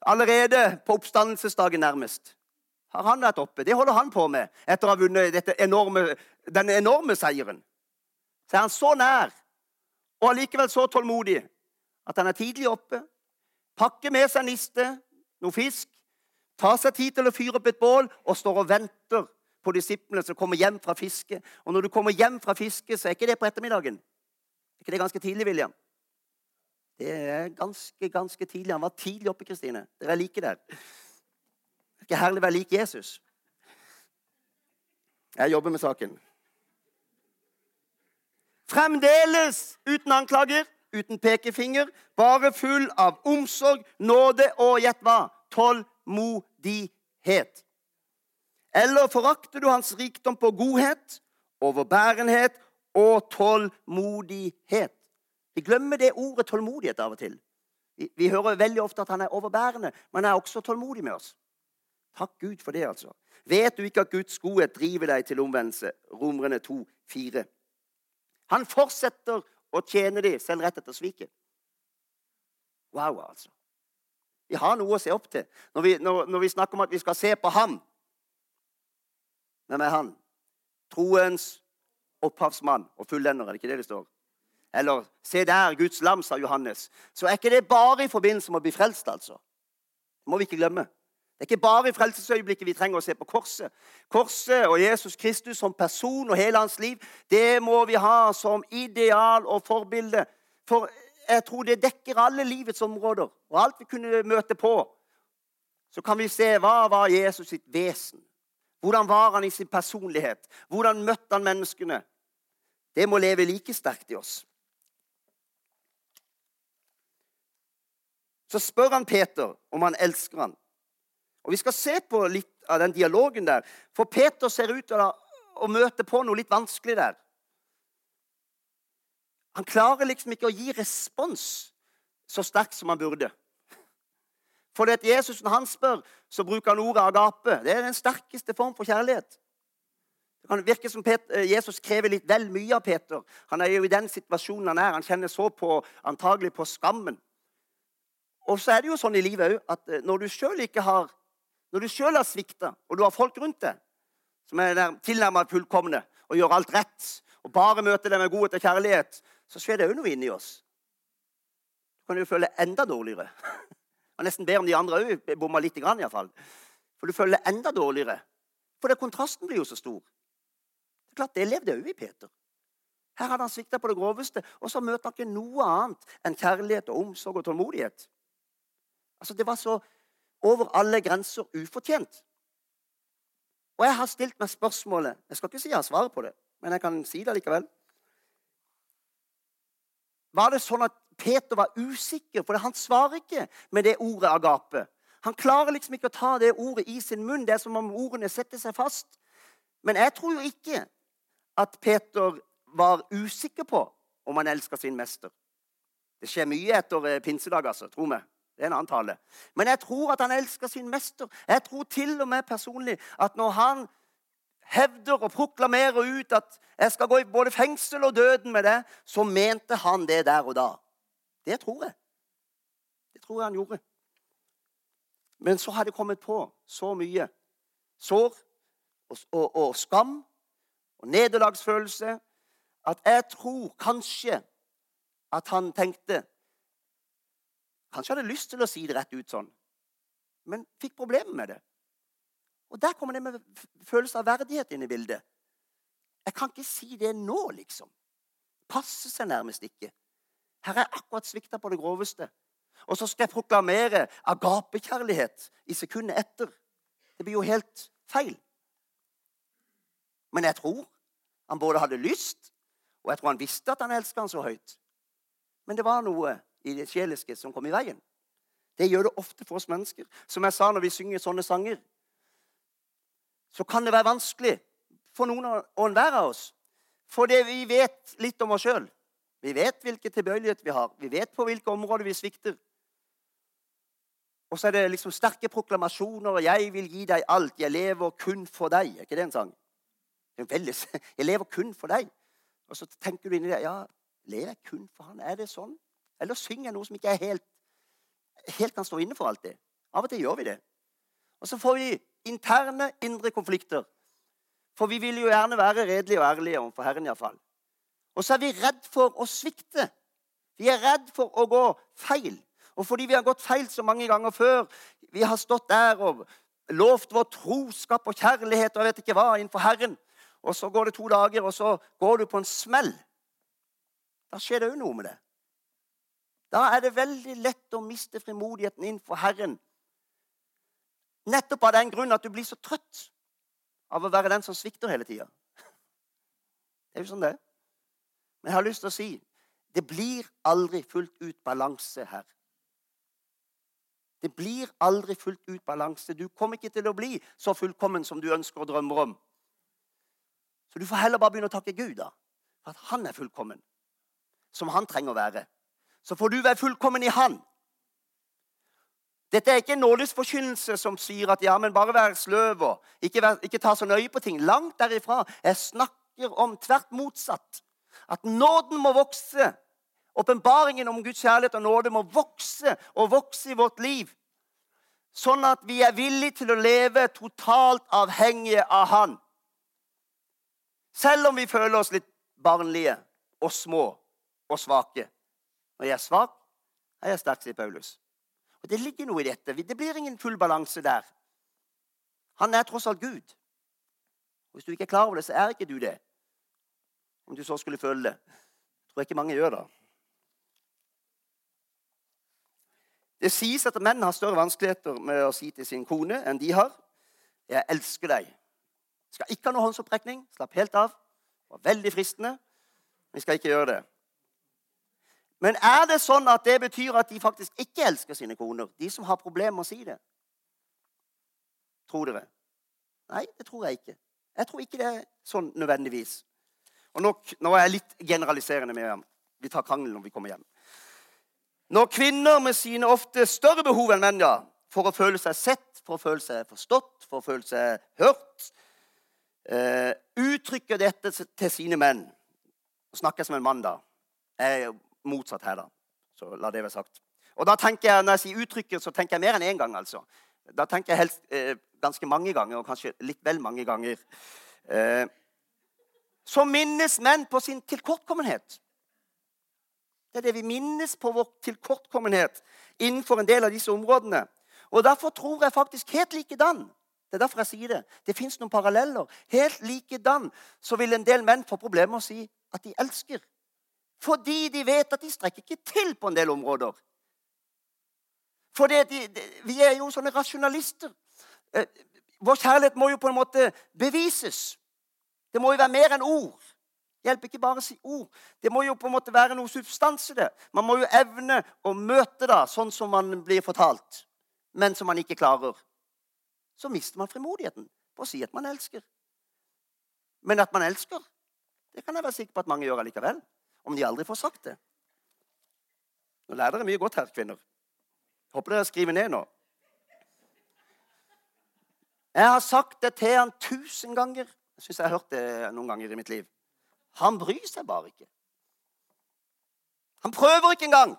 [0.00, 2.36] Allerede på oppstandelsesdagen nærmest
[2.94, 3.64] har han vært oppe.
[3.64, 6.14] Det holder han på med etter å ha vunnet enorme,
[6.48, 7.58] denne enorme seieren.
[8.46, 9.32] Så er han så nær
[10.22, 11.40] og allikevel så tålmodig
[12.06, 13.02] at han er tidlig oppe,
[13.76, 14.84] pakker med seg niste,
[15.42, 15.88] noe fisk,
[16.56, 19.26] tar seg tid til å fyre opp et bål og står og venter
[19.66, 21.40] på disiplene som kommer hjem fra fiske.
[21.66, 23.98] Og når du kommer hjem fra fiske, så er ikke det på ettermiddagen.
[23.98, 25.74] Er ikke det ganske tidlig, William?
[26.98, 28.74] Det er ganske, ganske tidlig.
[28.74, 29.86] Han var tidlig oppe, Kristine.
[30.00, 30.54] Dere er like der.
[30.54, 33.20] Det er ikke herlig å være lik Jesus.
[35.36, 36.16] Jeg jobber med saken.
[38.70, 45.28] Fremdeles uten anklager, uten pekefinger, bare full av omsorg, nåde og gjett hva?
[45.52, 47.64] Tålmodighet.
[48.74, 51.20] Eller forakter du hans rikdom på godhet,
[51.60, 52.56] overbærenhet
[52.94, 54.95] og tålmodighet?
[55.56, 57.38] Vi glemmer det ordet tålmodighet av og til.
[57.96, 61.16] Vi, vi hører veldig ofte at han er overbærende, men han er også tålmodig med
[61.16, 61.32] oss.
[62.16, 63.12] Takk Gud for det, altså.
[63.48, 65.92] Vet du ikke at Guds godhet driver deg til omvendelse?
[66.12, 67.44] Romerne 2, 4.
[68.52, 69.40] Han fortsetter
[69.72, 71.30] å tjene dem selv rett etter sviket.
[72.92, 73.48] Wow, altså.
[74.48, 75.46] Vi har noe å se opp til.
[75.74, 77.80] Når vi, når, når vi snakker om at vi skal se på ham
[79.66, 80.12] Hvem er han?
[80.94, 81.56] Troens
[82.22, 84.04] opphavsmann og fullender, er det ikke det det står?
[84.76, 86.90] Eller 'Se der, Guds lam', sa Johannes.
[87.14, 89.32] Så er ikke det bare i forbindelse med å bli frelst, altså.
[89.32, 90.86] Det må vi ikke glemme.
[91.38, 93.72] Det er ikke bare i frelsesøyeblikket vi trenger å se på korset.
[94.08, 96.96] Korset og Jesus Kristus som person og hele hans liv,
[97.30, 100.24] det må vi ha som ideal og forbilde.
[100.68, 100.88] For
[101.28, 104.88] jeg tror det dekker alle livets områder og alt vi kunne møte på.
[105.92, 108.20] Så kan vi se hva var Jesus sitt vesen.
[108.80, 110.48] Hvordan var han i sin personlighet?
[110.68, 112.02] Hvordan møtte han menneskene?
[112.96, 114.46] Det må leve like sterkt i oss.
[118.50, 120.56] Så spør han Peter om han elsker han.
[121.44, 123.62] Og Vi skal se på litt av den dialogen der.
[123.94, 127.14] For Peter ser ut til å møte på noe litt vanskelig der.
[129.56, 131.72] Han klarer liksom ikke å gi respons
[132.28, 133.30] så sterkt som han burde.
[134.76, 137.62] For det at Jesus, når han spør, så bruker han ordet agape.
[137.64, 139.38] Det er den sterkeste form for kjærlighet.
[140.42, 143.22] Det kan virke som Peter, eh, Jesus krever litt vel mye av Peter.
[143.50, 144.92] Han er jo i den situasjonen han er.
[144.92, 147.16] Han kjenner så på, antagelig på skammen.
[148.46, 151.12] Og så er det jo sånn i livet òg at eh, når du sjøl har
[151.74, 153.80] når du sjøl har svikta, og du har folk rundt deg
[154.46, 155.98] som er tilnærmet fullkomne
[156.30, 157.08] og gjør alt rett,
[157.42, 159.18] og bare møter deg med godhet og kjærlighet,
[159.50, 160.62] så skjer det òg noe inni oss.
[162.00, 163.26] Du kan jo føle enda dårligere.
[164.16, 166.30] Og nesten bedre om de andre òg bomma litt, iallfall.
[166.96, 168.16] For du føler enda dårligere.
[168.80, 170.00] For det, kontrasten blir jo så stor.
[170.00, 172.30] Det er klart, det levde òg i Peter.
[173.18, 176.38] Her hadde han svikta på det groveste, og så møter han ikke noe annet enn
[176.38, 178.06] kjærlighet og omsorg og tålmodighet.
[179.20, 179.78] Altså, Det var så
[180.42, 182.24] over alle grenser ufortjent.
[183.78, 186.32] Og jeg har stilt meg spørsmålet Jeg skal ikke si jeg har svaret på det,
[186.62, 187.66] men jeg kan si det likevel.
[190.36, 192.44] Var det sånn at Peter var usikker?
[192.44, 194.86] For han svarer ikke med det ordet agape.
[195.24, 197.46] Han klarer liksom ikke å ta det ordet i sin munn.
[197.46, 199.06] Det er som om ordene setter seg fast.
[199.82, 200.84] Men jeg tror jo ikke
[201.56, 202.36] at Peter
[202.76, 203.80] var usikker på
[204.26, 205.32] om han elska sin mester.
[206.20, 207.88] Det skjer mye etter eh, pinsedag, altså.
[207.92, 208.24] Tro meg.
[208.56, 209.16] Det er en annen tale.
[209.54, 211.26] Men jeg tror at han elsker sin mester.
[211.48, 213.88] Jeg tror til og med personlig at når han
[214.62, 218.84] hevder og proklamerer ut at 'jeg skal gå i både fengsel og døden med det',
[219.04, 220.68] så mente han det der og da.
[221.46, 221.92] Det tror jeg.
[223.12, 223.78] Det tror jeg han gjorde.
[225.38, 227.28] Men så har det kommet på så mye
[227.98, 228.36] sår
[229.08, 230.24] og, og, og skam
[230.98, 232.18] og nederlagsfølelse
[232.86, 234.42] at jeg tror kanskje
[235.32, 236.22] at han tenkte
[237.96, 239.46] Kanskje hadde lyst til å si det rett ut sånn,
[240.52, 241.60] men fikk problemer med det.
[242.68, 243.38] Og Der kommer det med
[243.86, 245.22] følelse av verdighet inn i bildet.
[246.26, 247.88] Jeg kan ikke si det nå, liksom.
[248.68, 249.88] Passer seg nærmest ikke.
[250.66, 252.28] Her er akkurat svikta på det groveste.
[252.86, 256.50] Og så skal jeg proklamere agapekjærlighet i sekundet etter.
[257.16, 258.34] Det blir jo helt feil.
[260.34, 260.84] Men jeg tror
[261.48, 262.52] han både hadde lyst,
[263.06, 264.76] og jeg tror han visste at han elska han så høyt.
[265.66, 266.34] Men det var noe
[266.66, 267.98] i det sjeliske som kom i veien.
[268.76, 270.04] Det gjør det ofte for oss mennesker.
[270.28, 271.78] Som jeg sa når vi synger sånne sanger,
[273.54, 274.58] så kan det være vanskelig
[275.16, 276.50] for noen og enhver av oss.
[277.08, 278.84] Fordi vi vet litt om oss sjøl.
[279.40, 280.90] Vi vet hvilke tilbøyelighet vi har.
[280.98, 282.56] Vi vet på hvilke områder vi svikter.
[284.50, 286.40] Og så er det liksom sterke proklamasjoner.
[286.40, 287.54] 'Jeg vil gi deg alt.
[287.58, 289.54] Jeg lever kun for deg.' Er ikke det en sang?
[290.36, 290.74] Det er veldig,
[291.18, 292.10] jeg lever kun for deg.
[292.68, 293.84] Og så tenker du inni deg ja,
[294.24, 295.20] lever jeg kun for han?
[295.20, 295.76] Er det sånn?
[296.20, 297.44] Eller synger noe som ikke er helt,
[298.58, 299.56] helt kan stå inne for alltid.
[299.96, 300.56] Av og til gjør vi det.
[301.40, 301.90] Og så får vi
[302.30, 303.84] interne, indre konflikter.
[304.76, 307.36] For vi vil jo gjerne være redelige og ærlige overfor Herren iallfall.
[308.16, 309.88] Og så er vi redd for å svikte.
[310.56, 311.62] Vi er redd for å gå
[312.00, 312.36] feil.
[312.76, 314.66] Og fordi vi har gått feil så mange ganger før,
[315.12, 316.24] vi har stått der og
[316.76, 319.94] lovt vår troskap og kjærlighet og jeg vet ikke hva innenfor Herren,
[320.42, 322.90] og så går det to dager, og så går du på en smell.
[324.32, 325.14] Da skjer det òg noe med det.
[326.52, 329.56] Da er det veldig lett å miste frimodigheten innenfor Herren.
[331.26, 333.08] Nettopp av den grunn at du blir så trøtt
[333.90, 335.26] av å være den som svikter hele tida.
[336.92, 337.34] Det er jo sånn det.
[338.42, 339.08] Men jeg har lyst til å si
[339.76, 342.24] det blir aldri fullt ut balanse her.
[344.22, 346.14] Det blir aldri fullt ut balanse.
[346.14, 349.12] Du kommer ikke til å bli så fullkommen som du ønsker og drømmer om.
[350.72, 352.08] Så du får heller bare begynne å takke Gud da,
[352.64, 353.60] for at han er fullkommen.
[354.56, 355.44] Som han trenger å være.
[356.06, 357.40] Så får du være fullkommen i han.
[359.32, 363.22] Dette er ikke en nådesforkynnelse som sier at ja, men bare vær sløv og ikke,
[363.22, 364.38] vær, ikke ta så nøye på ting.
[364.40, 365.24] Langt derifra.
[365.42, 367.62] Jeg snakker om tvert motsatt.
[368.08, 369.50] At nåden må vokse.
[370.14, 374.14] Åpenbaringen om Guds kjærlighet og nåde må vokse og vokse i vårt liv.
[375.16, 379.18] Sånn at vi er villige til å leve totalt avhengige av Han.
[380.94, 382.94] Selv om vi føler oss litt barnlige
[383.42, 383.84] og små
[384.48, 385.08] og svake.
[385.78, 386.30] Når jeg er svak,
[387.02, 388.00] er jeg sterk, sier Paulus.
[388.62, 389.52] Og Det ligger noe i dette.
[389.54, 391.02] Det blir ingen full balanse der.
[392.40, 393.36] Han er tross alt Gud.
[394.52, 395.98] Hvis du ikke er klar over det, så er ikke du det.
[397.26, 398.16] Om du så skulle føle det.
[398.26, 399.64] Jeg tror ikke mange gjør det.
[403.20, 406.52] Det sies at menn har større vanskeligheter med å si til sin kone enn de
[406.52, 406.72] har.
[407.48, 408.34] 'Jeg elsker deg.'
[409.10, 410.26] Skal ikke ha noe håndsopprekning.
[410.36, 410.90] Slapp helt av.
[410.90, 412.38] Det var veldig fristende.
[413.12, 413.84] Vi skal ikke gjøre det.
[415.40, 418.70] Men er det sånn at det betyr at de faktisk ikke elsker sine koner?
[418.80, 419.98] De som har problemer med å si det?
[421.90, 422.24] Tror dere?
[423.12, 423.96] Nei, det tror jeg ikke.
[424.36, 426.18] Jeg tror ikke det er sånn nødvendigvis.
[426.96, 427.12] Og nå,
[427.44, 429.04] nå er jeg litt generaliserende med ham.
[429.40, 430.44] Vi tar krangelen når vi kommer hjem.
[431.76, 434.38] Når kvinner med sine ofte større behov enn menn, ja,
[434.72, 438.48] for å føle seg sett, for å føle seg forstått, for å føle seg hørt,
[439.52, 443.74] uh, uttrykker dette til sine menn Nå snakker jeg som en mann, da.
[444.40, 444.70] Jeg
[445.06, 445.66] motsatt her, da.
[446.16, 447.00] Så la det være sagt.
[447.36, 449.76] Og da tenker jeg, Når jeg sier uttrykket, så tenker jeg mer enn én gang.
[449.76, 450.04] altså.
[450.56, 453.96] Da tenker jeg helst eh, ganske mange ganger, og kanskje litt vel mange ganger.
[454.68, 455.06] Eh,
[456.26, 458.60] så minnes menn på sin tilkortkommenhet.
[460.12, 462.42] Det er det vi minnes på vår tilkortkommenhet
[462.78, 464.26] innenfor en del av disse områdene.
[464.70, 466.64] Og Derfor tror jeg faktisk helt likedan.
[467.10, 467.82] Det er derfor jeg sier det.
[468.06, 469.06] Det fins noen paralleller.
[469.28, 473.20] Helt likedan så vil en del menn få problemer med å si at de elsker.
[474.06, 476.72] Fordi de vet at de strekker ikke til på en del områder.
[478.56, 480.92] For de, de, vi er jo sånne rasjonalister.
[481.52, 481.66] Eh,
[482.24, 484.56] vår kjærlighet må jo på en måte bevises.
[485.32, 486.46] Det må jo være mer enn ord.
[487.02, 488.06] Det hjelper ikke bare å si ord.
[488.42, 490.30] Det må jo på en måte være noe substans i det.
[490.56, 494.06] Man må jo evne å møte det sånn som man blir fortalt,
[494.56, 495.54] men som man ikke klarer.
[496.56, 498.80] Så mister man frimodigheten på å si at man elsker.
[500.26, 501.02] Men at man elsker,
[501.76, 503.20] det kan jeg være sikker på at mange gjør allikevel
[503.66, 504.56] om de aldri får sagt det.
[506.26, 507.38] Nå lærer dere mye godt her, kvinner.
[508.34, 509.22] Håper dere skriver ned nå.
[512.16, 514.28] Jeg har sagt det til han tusen ganger.
[514.56, 516.24] Jeg syns jeg har hørt det noen ganger i mitt liv.
[517.02, 518.06] Han bryr seg bare ikke.
[520.06, 520.94] Han prøver ikke engang.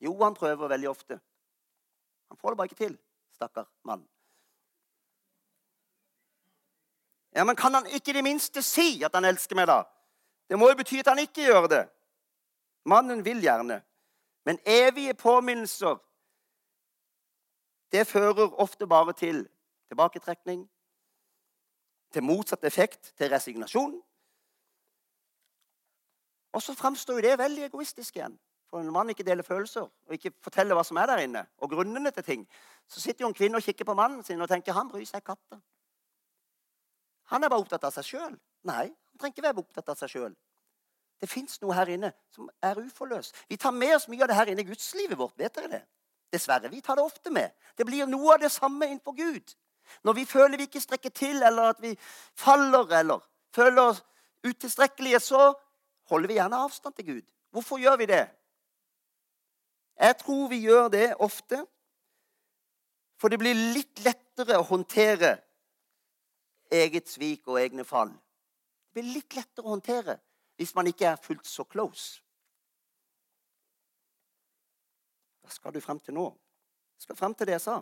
[0.00, 1.18] Jo, han prøver veldig ofte.
[2.28, 2.98] Han får det bare ikke til,
[3.34, 4.04] stakkar mann.
[7.34, 9.82] Ja, Men kan han ikke i det minste si at han elsker meg, da?
[10.48, 11.82] Det må jo bety at han ikke gjør det.
[12.86, 13.80] Mannen vil gjerne.
[14.46, 15.96] Men evige påminnelser,
[17.92, 19.48] det fører ofte bare til
[19.88, 20.70] tilbaketrekning,
[22.12, 24.02] til motsatt effekt, til resignasjon.
[26.52, 28.38] Og så framstår jo det veldig egoistisk igjen.
[28.70, 31.70] For når man ikke deler følelser og ikke forteller hva som er der inne, og
[31.70, 32.46] grunnene til ting,
[32.88, 35.24] så sitter jo en kvinne og kikker på mannen sin og tenker han bryr seg
[35.26, 35.58] katta.
[37.30, 38.38] Han er bare opptatt av seg sjøl.
[38.66, 40.32] Nei, han trenger ikke være opptatt av seg sjøl.
[41.16, 43.34] Det fins noe her inne som er uforløst.
[43.48, 45.38] Vi tar med oss mye av det her inne i gudslivet vårt.
[45.38, 45.82] vet dere det?
[46.32, 46.68] Dessverre.
[46.68, 47.54] Vi tar det ofte med.
[47.76, 49.54] Det blir noe av det samme innenfor Gud.
[50.04, 51.94] Når vi føler vi ikke strekker til, eller at vi
[52.36, 53.24] faller, eller
[53.54, 54.02] føler oss
[54.44, 55.54] utilstrekkelige, så
[56.10, 57.32] holder vi gjerne avstand til Gud.
[57.50, 58.26] Hvorfor gjør vi det?
[59.96, 61.64] Jeg tror vi gjør det ofte
[63.16, 65.36] for det blir litt lettere å håndtere
[66.72, 68.12] eget svik og egne fall.
[68.96, 70.16] Blir litt lettere å håndtere
[70.56, 72.22] hvis man ikke er fullt så close.
[75.44, 76.30] Hva skal du frem til nå?
[76.96, 77.74] Jeg skal frem til det jeg sa.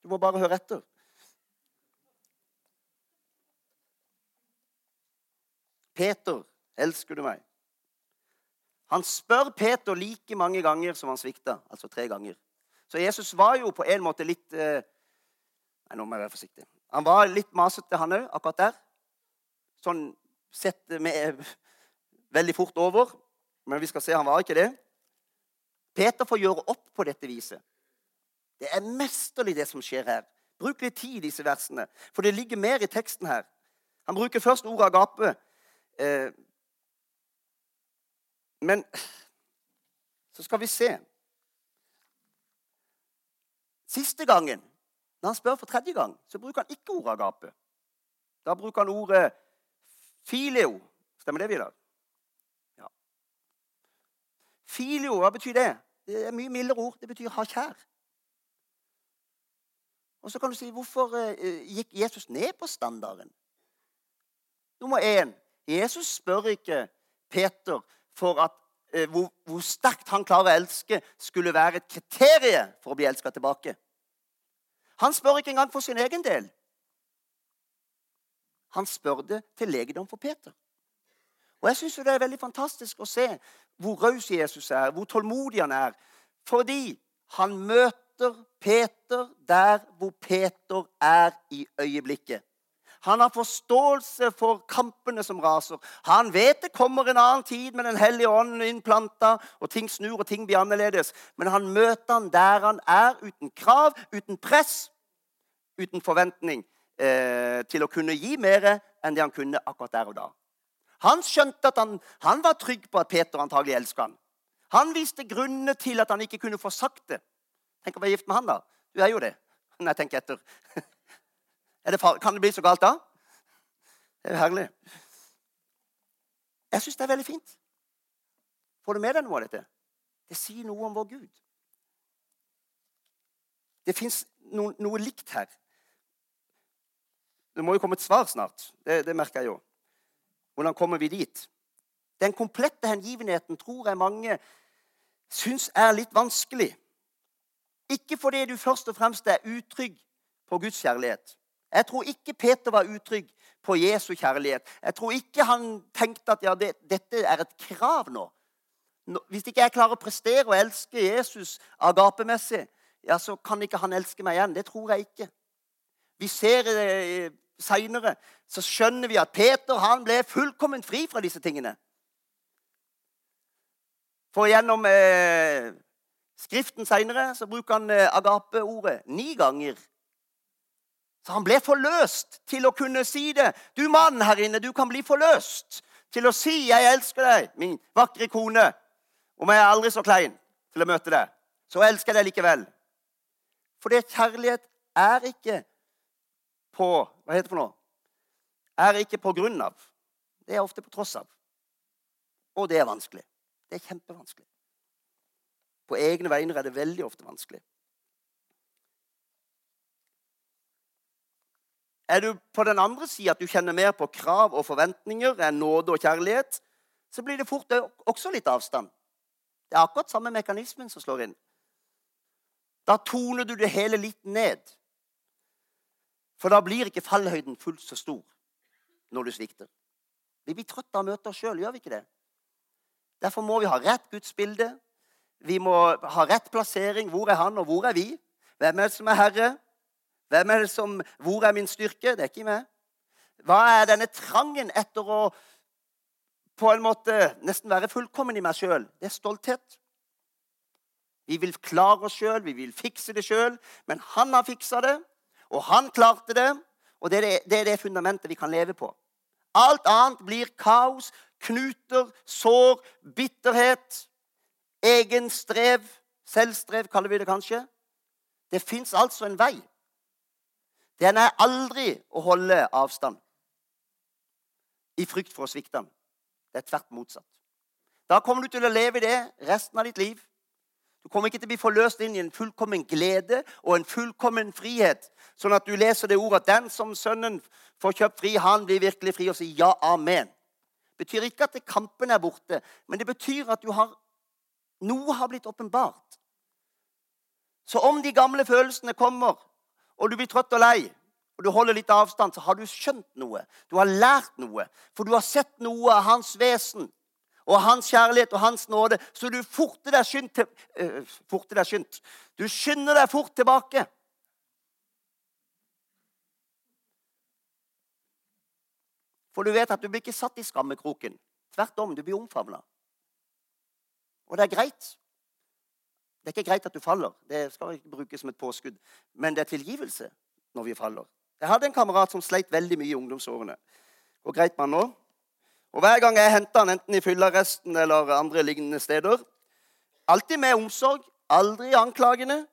[0.00, 0.80] Du må bare høre etter.
[5.92, 6.40] Peter,
[6.80, 7.42] elsker du meg?
[8.96, 12.34] Han spør Peter like mange ganger som han svikta, altså tre ganger.
[12.88, 16.64] Så Jesus var jo på en måte litt eh, Nei, nå må jeg være forsiktig.
[16.96, 18.76] Han var litt masete, han òg, akkurat der.
[19.84, 20.06] Sånn
[20.52, 21.40] sett med
[22.32, 23.12] veldig fort over.
[23.66, 24.68] Men vi skal se, han var ikke det.
[25.94, 27.60] Peter får gjøre opp på dette viset.
[28.60, 30.22] Det er mesterlig, det som skjer her.
[30.58, 33.42] Bruk litt tid i disse versene, for det ligger mer i teksten her.
[34.06, 35.34] Han bruker først ordet agape.
[35.98, 36.30] Eh,
[38.62, 38.84] men
[40.32, 40.98] så skal vi se.
[43.86, 44.62] Siste gangen,
[45.22, 47.52] når han spør for tredje gang, så bruker han ikke ordet agape.
[48.46, 49.32] Da bruker han ordet
[50.26, 50.80] filio.
[51.20, 51.72] Stemmer det, Vidar?
[52.78, 52.88] Ja.
[54.68, 55.70] Filio, hva betyr det?
[56.06, 56.96] Det er mye mildere ord.
[57.00, 57.76] Det betyr ha kjær.
[60.22, 63.30] Og så kan du si hvorfor eh, gikk Jesus ned på standarden?
[64.80, 65.34] Nummer én
[65.68, 66.88] Jesus spør ikke
[67.30, 67.80] Peter
[68.14, 68.50] for at
[68.92, 73.06] eh, hvor, hvor, sterkt han klarer å elske, skulle være et kriterium for å bli
[73.06, 73.74] elska tilbake.
[75.02, 76.50] Han spør ikke engang for sin egen del.
[78.74, 80.52] Han spør det til legedom for Peter.
[81.62, 83.28] Og Jeg syns det er veldig fantastisk å se
[83.82, 85.92] hvor raus Jesus er, hvor tålmodig han er.
[86.46, 86.98] Fordi
[87.38, 92.42] han møter Peter der hvor Peter er i øyeblikket.
[93.02, 95.76] Han har forståelse for kampene som raser.
[96.06, 100.18] Han vet det kommer en annen tid med Den hellige ånd innplanta, og ting snur
[100.18, 101.12] og ting blir annerledes.
[101.36, 104.92] Men han møter han der han er, uten krav, uten press,
[105.78, 106.64] uten forventning
[106.98, 108.68] eh, til å kunne gi mer
[109.02, 110.26] enn det han kunne akkurat der og da.
[111.02, 114.18] Han skjønte at han, han var trygg på at Peter antagelig elsket han.
[114.72, 117.20] Han viste grunnene til at han ikke kunne få sagt det.
[117.84, 118.60] Tenk å være gift med han, da.
[118.94, 119.34] Du er jo det.
[119.82, 120.38] Nei, tenk etter.
[121.82, 122.92] Det kan det bli så galt da?
[124.22, 124.68] Det er jo herlig.
[126.72, 127.54] Jeg syns det er veldig fint.
[128.86, 129.64] Får du med deg noe av dette?
[130.30, 131.40] Det sier noe om vår Gud.
[133.82, 134.22] Det fins
[134.54, 135.50] noe, noe, likt her.
[137.56, 138.72] Det må jo komme et svar snart.
[138.86, 139.58] Det, det merker jeg jo.
[140.54, 141.48] Hvordan kommer vi dit?
[142.20, 144.38] Den komplette hengivenheten tror jeg mange
[145.32, 146.70] syns er litt vanskelig.
[147.90, 149.96] Ikke fordi du først og fremst er utrygg
[150.48, 151.38] på Guds kjærlighet.
[151.72, 153.28] Jeg tror ikke Peter var utrygg
[153.62, 154.62] på Jesu kjærlighet.
[154.82, 158.28] Jeg tror ikke han tenkte at ja, det, dette er et krav nå.
[159.28, 162.66] Hvis ikke jeg klarer å prestere og elske Jesus agapemessig,
[163.02, 164.54] ja, så kan ikke han elske meg igjen.
[164.54, 165.28] Det tror jeg ikke.
[166.18, 167.30] Vi ser det eh,
[167.62, 168.16] seinere,
[168.48, 171.76] så skjønner vi at Peter han ble fullkomment fri fra disse tingene.
[174.34, 175.72] For gjennom eh,
[176.42, 179.76] Skriften seinere bruker han eh, agape-ordet ni ganger
[181.22, 183.52] så han ble forløst til å kunne si det.
[183.78, 187.78] Du mann her inne, du kan bli forløst til å si 'Jeg elsker deg, min
[187.94, 188.72] vakre kone'.
[189.38, 190.38] Om jeg er aldri så klein
[190.72, 191.28] til å møte deg,
[191.68, 192.66] så elsker jeg deg likevel.
[193.80, 195.64] For det kjærlighet er ikke
[196.72, 196.88] på
[197.24, 197.74] Hva heter det for noe?
[198.80, 199.76] Er ikke på grunn av.
[200.46, 201.28] Det er ofte på tross av.
[202.56, 203.22] Og det er vanskelig.
[203.68, 204.46] Det er kjempevanskelig.
[205.88, 207.60] På egne vegne er det veldig ofte vanskelig.
[212.12, 215.60] Er du på den andre sida at du kjenner mer på krav og forventninger enn
[215.62, 216.58] nåde og kjærlighet,
[217.12, 217.72] så blir det fort
[218.08, 218.90] også litt avstand.
[219.70, 221.34] Det er akkurat samme mekanismen som slår inn.
[222.84, 224.60] Da toner du det hele litt ned.
[226.42, 228.22] For da blir ikke fallhøyden fullt så stor
[229.14, 229.68] når du svikter.
[230.46, 232.02] Vi blir trøtte av å møte oss sjøl, gjør vi ikke det?
[233.22, 234.72] Derfor må vi ha rett gudsbilde.
[235.46, 237.12] Vi må ha rett plassering.
[237.12, 238.08] Hvor er han, og hvor er vi?
[238.58, 239.50] Hvem er det som er herre?
[240.34, 242.16] Hvem er det som, Hvor er min styrke?
[242.16, 242.66] Det er ikke meg.
[243.46, 245.20] Hva er denne trangen etter å
[246.58, 248.88] på en måte nesten være fullkommen i meg sjøl?
[248.98, 249.78] Det er stolthet.
[251.30, 253.54] Vi vil klare oss sjøl, vi vil fikse det sjøl.
[253.86, 254.98] Men han har fiksa det,
[255.52, 256.50] og han klarte det.
[257.02, 258.88] Og det er det, det er det fundamentet vi kan leve på.
[259.54, 261.10] Alt annet blir kaos,
[261.42, 262.80] knuter, sår,
[263.16, 264.08] bitterhet,
[264.82, 265.82] egen strev.
[266.24, 267.66] Selvstrev kaller vi det kanskje.
[268.52, 269.56] Det fins altså en vei.
[271.00, 273.18] Den er aldri å holde avstand
[274.96, 275.88] i frykt for å svikte den.
[276.52, 277.26] Det er tvert motsatt.
[278.08, 280.20] Da kommer du til å leve i det resten av ditt liv.
[281.02, 284.52] Du kommer ikke til å bli forløst inn i en fullkommen glede og en fullkommen
[284.54, 285.08] frihet.
[285.36, 287.40] Sånn at du leser det ordet at 'den som Sønnen
[287.82, 290.30] får kjøpt fri, han blir virkelig fri', og sier ja, amen.
[290.98, 293.90] Det betyr ikke at kampen er borte, men det betyr at har,
[294.80, 296.18] noe har blitt åpenbart.
[297.66, 299.34] Så om de gamle følelsene kommer,
[299.96, 300.92] og du blir trøtt og lei,
[301.38, 303.40] og du holder litt avstand, så har du skjønt noe.
[303.70, 304.66] Du har lært noe.
[304.94, 306.90] For du har sett noe av hans vesen
[307.46, 310.46] og hans kjærlighet og hans nåde, så du forter deg skyndt til,
[310.80, 312.00] uh, forter deg skyndt.
[312.38, 313.86] Du skynder deg fort tilbake.
[319.32, 321.16] For du vet at du blir ikke satt i skammekroken.
[321.54, 322.60] Tvert om, du blir omfavna.
[324.28, 324.92] Og det er greit.
[326.22, 327.10] Det er ikke greit at du faller.
[327.28, 328.76] Det skal ikke brukes som et påskudd.
[329.14, 330.10] Men det er tilgivelse
[330.54, 331.04] når vi faller.
[331.40, 333.56] Jeg hadde en kamerat som sleit veldig mye i ungdomsårene.
[334.22, 334.82] Går greit med han nå?
[335.72, 339.18] Og Hver gang jeg henter han enten i fyllearresten eller andre lignende steder,
[340.08, 342.46] alltid med omsorg, aldri anklagende,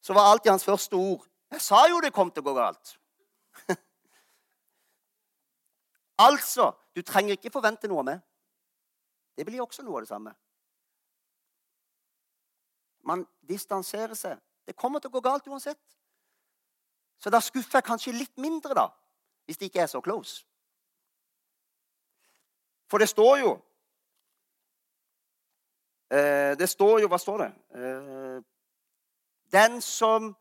[0.00, 2.98] så var alltid hans første ord 'Jeg sa jo det kom til å gå galt'.
[6.28, 8.20] altså, du trenger ikke forvente noe av meg.
[9.36, 10.34] Det blir også noe av det samme.
[13.06, 14.38] Man distanserer seg.
[14.66, 15.78] Det kommer til å gå galt uansett.
[17.18, 18.88] Så da skuffer jeg kanskje litt mindre, da,
[19.46, 20.44] hvis det ikke er så close.
[22.90, 23.52] For det står jo
[26.10, 27.52] eh, Det står jo Hva står det?
[27.74, 28.42] Eh,
[29.52, 30.34] Den som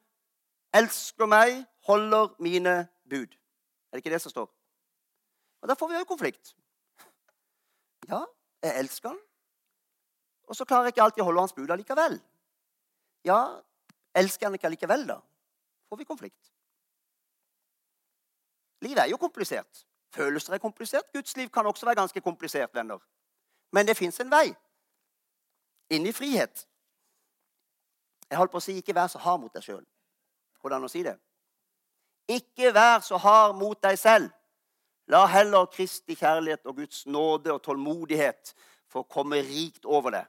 [0.76, 3.32] elsker meg, holder mine bud.
[3.32, 4.50] Er det ikke det som står?
[5.62, 6.56] Og Da får vi jo konflikt.
[8.10, 8.26] Ja,
[8.64, 9.20] jeg elsker han.
[10.50, 12.20] Og så klarer jeg ikke alltid å holde hans bud allikevel.
[13.26, 13.40] Ja,
[14.14, 15.20] elsker han ikke allikevel, da?
[15.90, 16.52] Får vi konflikt.
[18.86, 19.86] Livet er jo komplisert.
[20.16, 21.12] Følelser er komplisert.
[21.14, 23.00] Guds liv kan også være ganske komplisert, venner.
[23.72, 24.54] Men det fins en vei
[25.92, 26.64] inn i frihet.
[28.30, 29.86] Jeg holdt på å si 'ikke vær så hard mot deg sjøl'.
[30.62, 31.18] Hvordan å si det?
[32.28, 34.32] Ikke vær så hard mot deg selv.
[35.08, 38.56] La heller Kristi kjærlighet og Guds nåde og tålmodighet
[38.90, 40.26] få komme rikt over deg.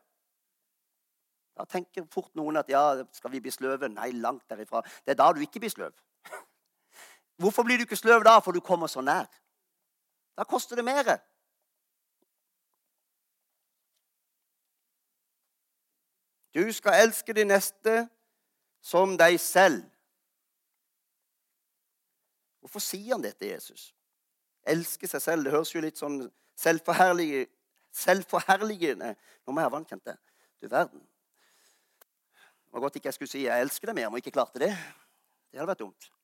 [1.56, 3.88] Da tenker fort noen at ja, skal vi bli sløve?
[3.88, 4.82] Nei, langt derifra.
[5.06, 5.94] Det er da du ikke blir sløv.
[7.40, 8.38] Hvorfor blir du ikke sløv da?
[8.44, 9.24] For du kommer så nær.
[10.36, 11.20] Da koster det mer.
[16.54, 18.08] Du skal elske de neste
[18.80, 19.82] som deg selv.
[22.60, 23.94] Hvorfor sier han dette, Jesus?
[24.66, 25.44] Elske seg selv.
[25.44, 29.14] Det høres jo litt sånn selvforherligende
[29.46, 30.16] Nå må jeg ha vannkjent det.
[30.60, 31.00] Du verden.
[32.64, 34.58] Det var godt ikke jeg skulle si 'jeg elsker deg mer', om jeg ikke klarte
[34.58, 34.76] det.
[35.50, 36.15] Det hadde vært dumt.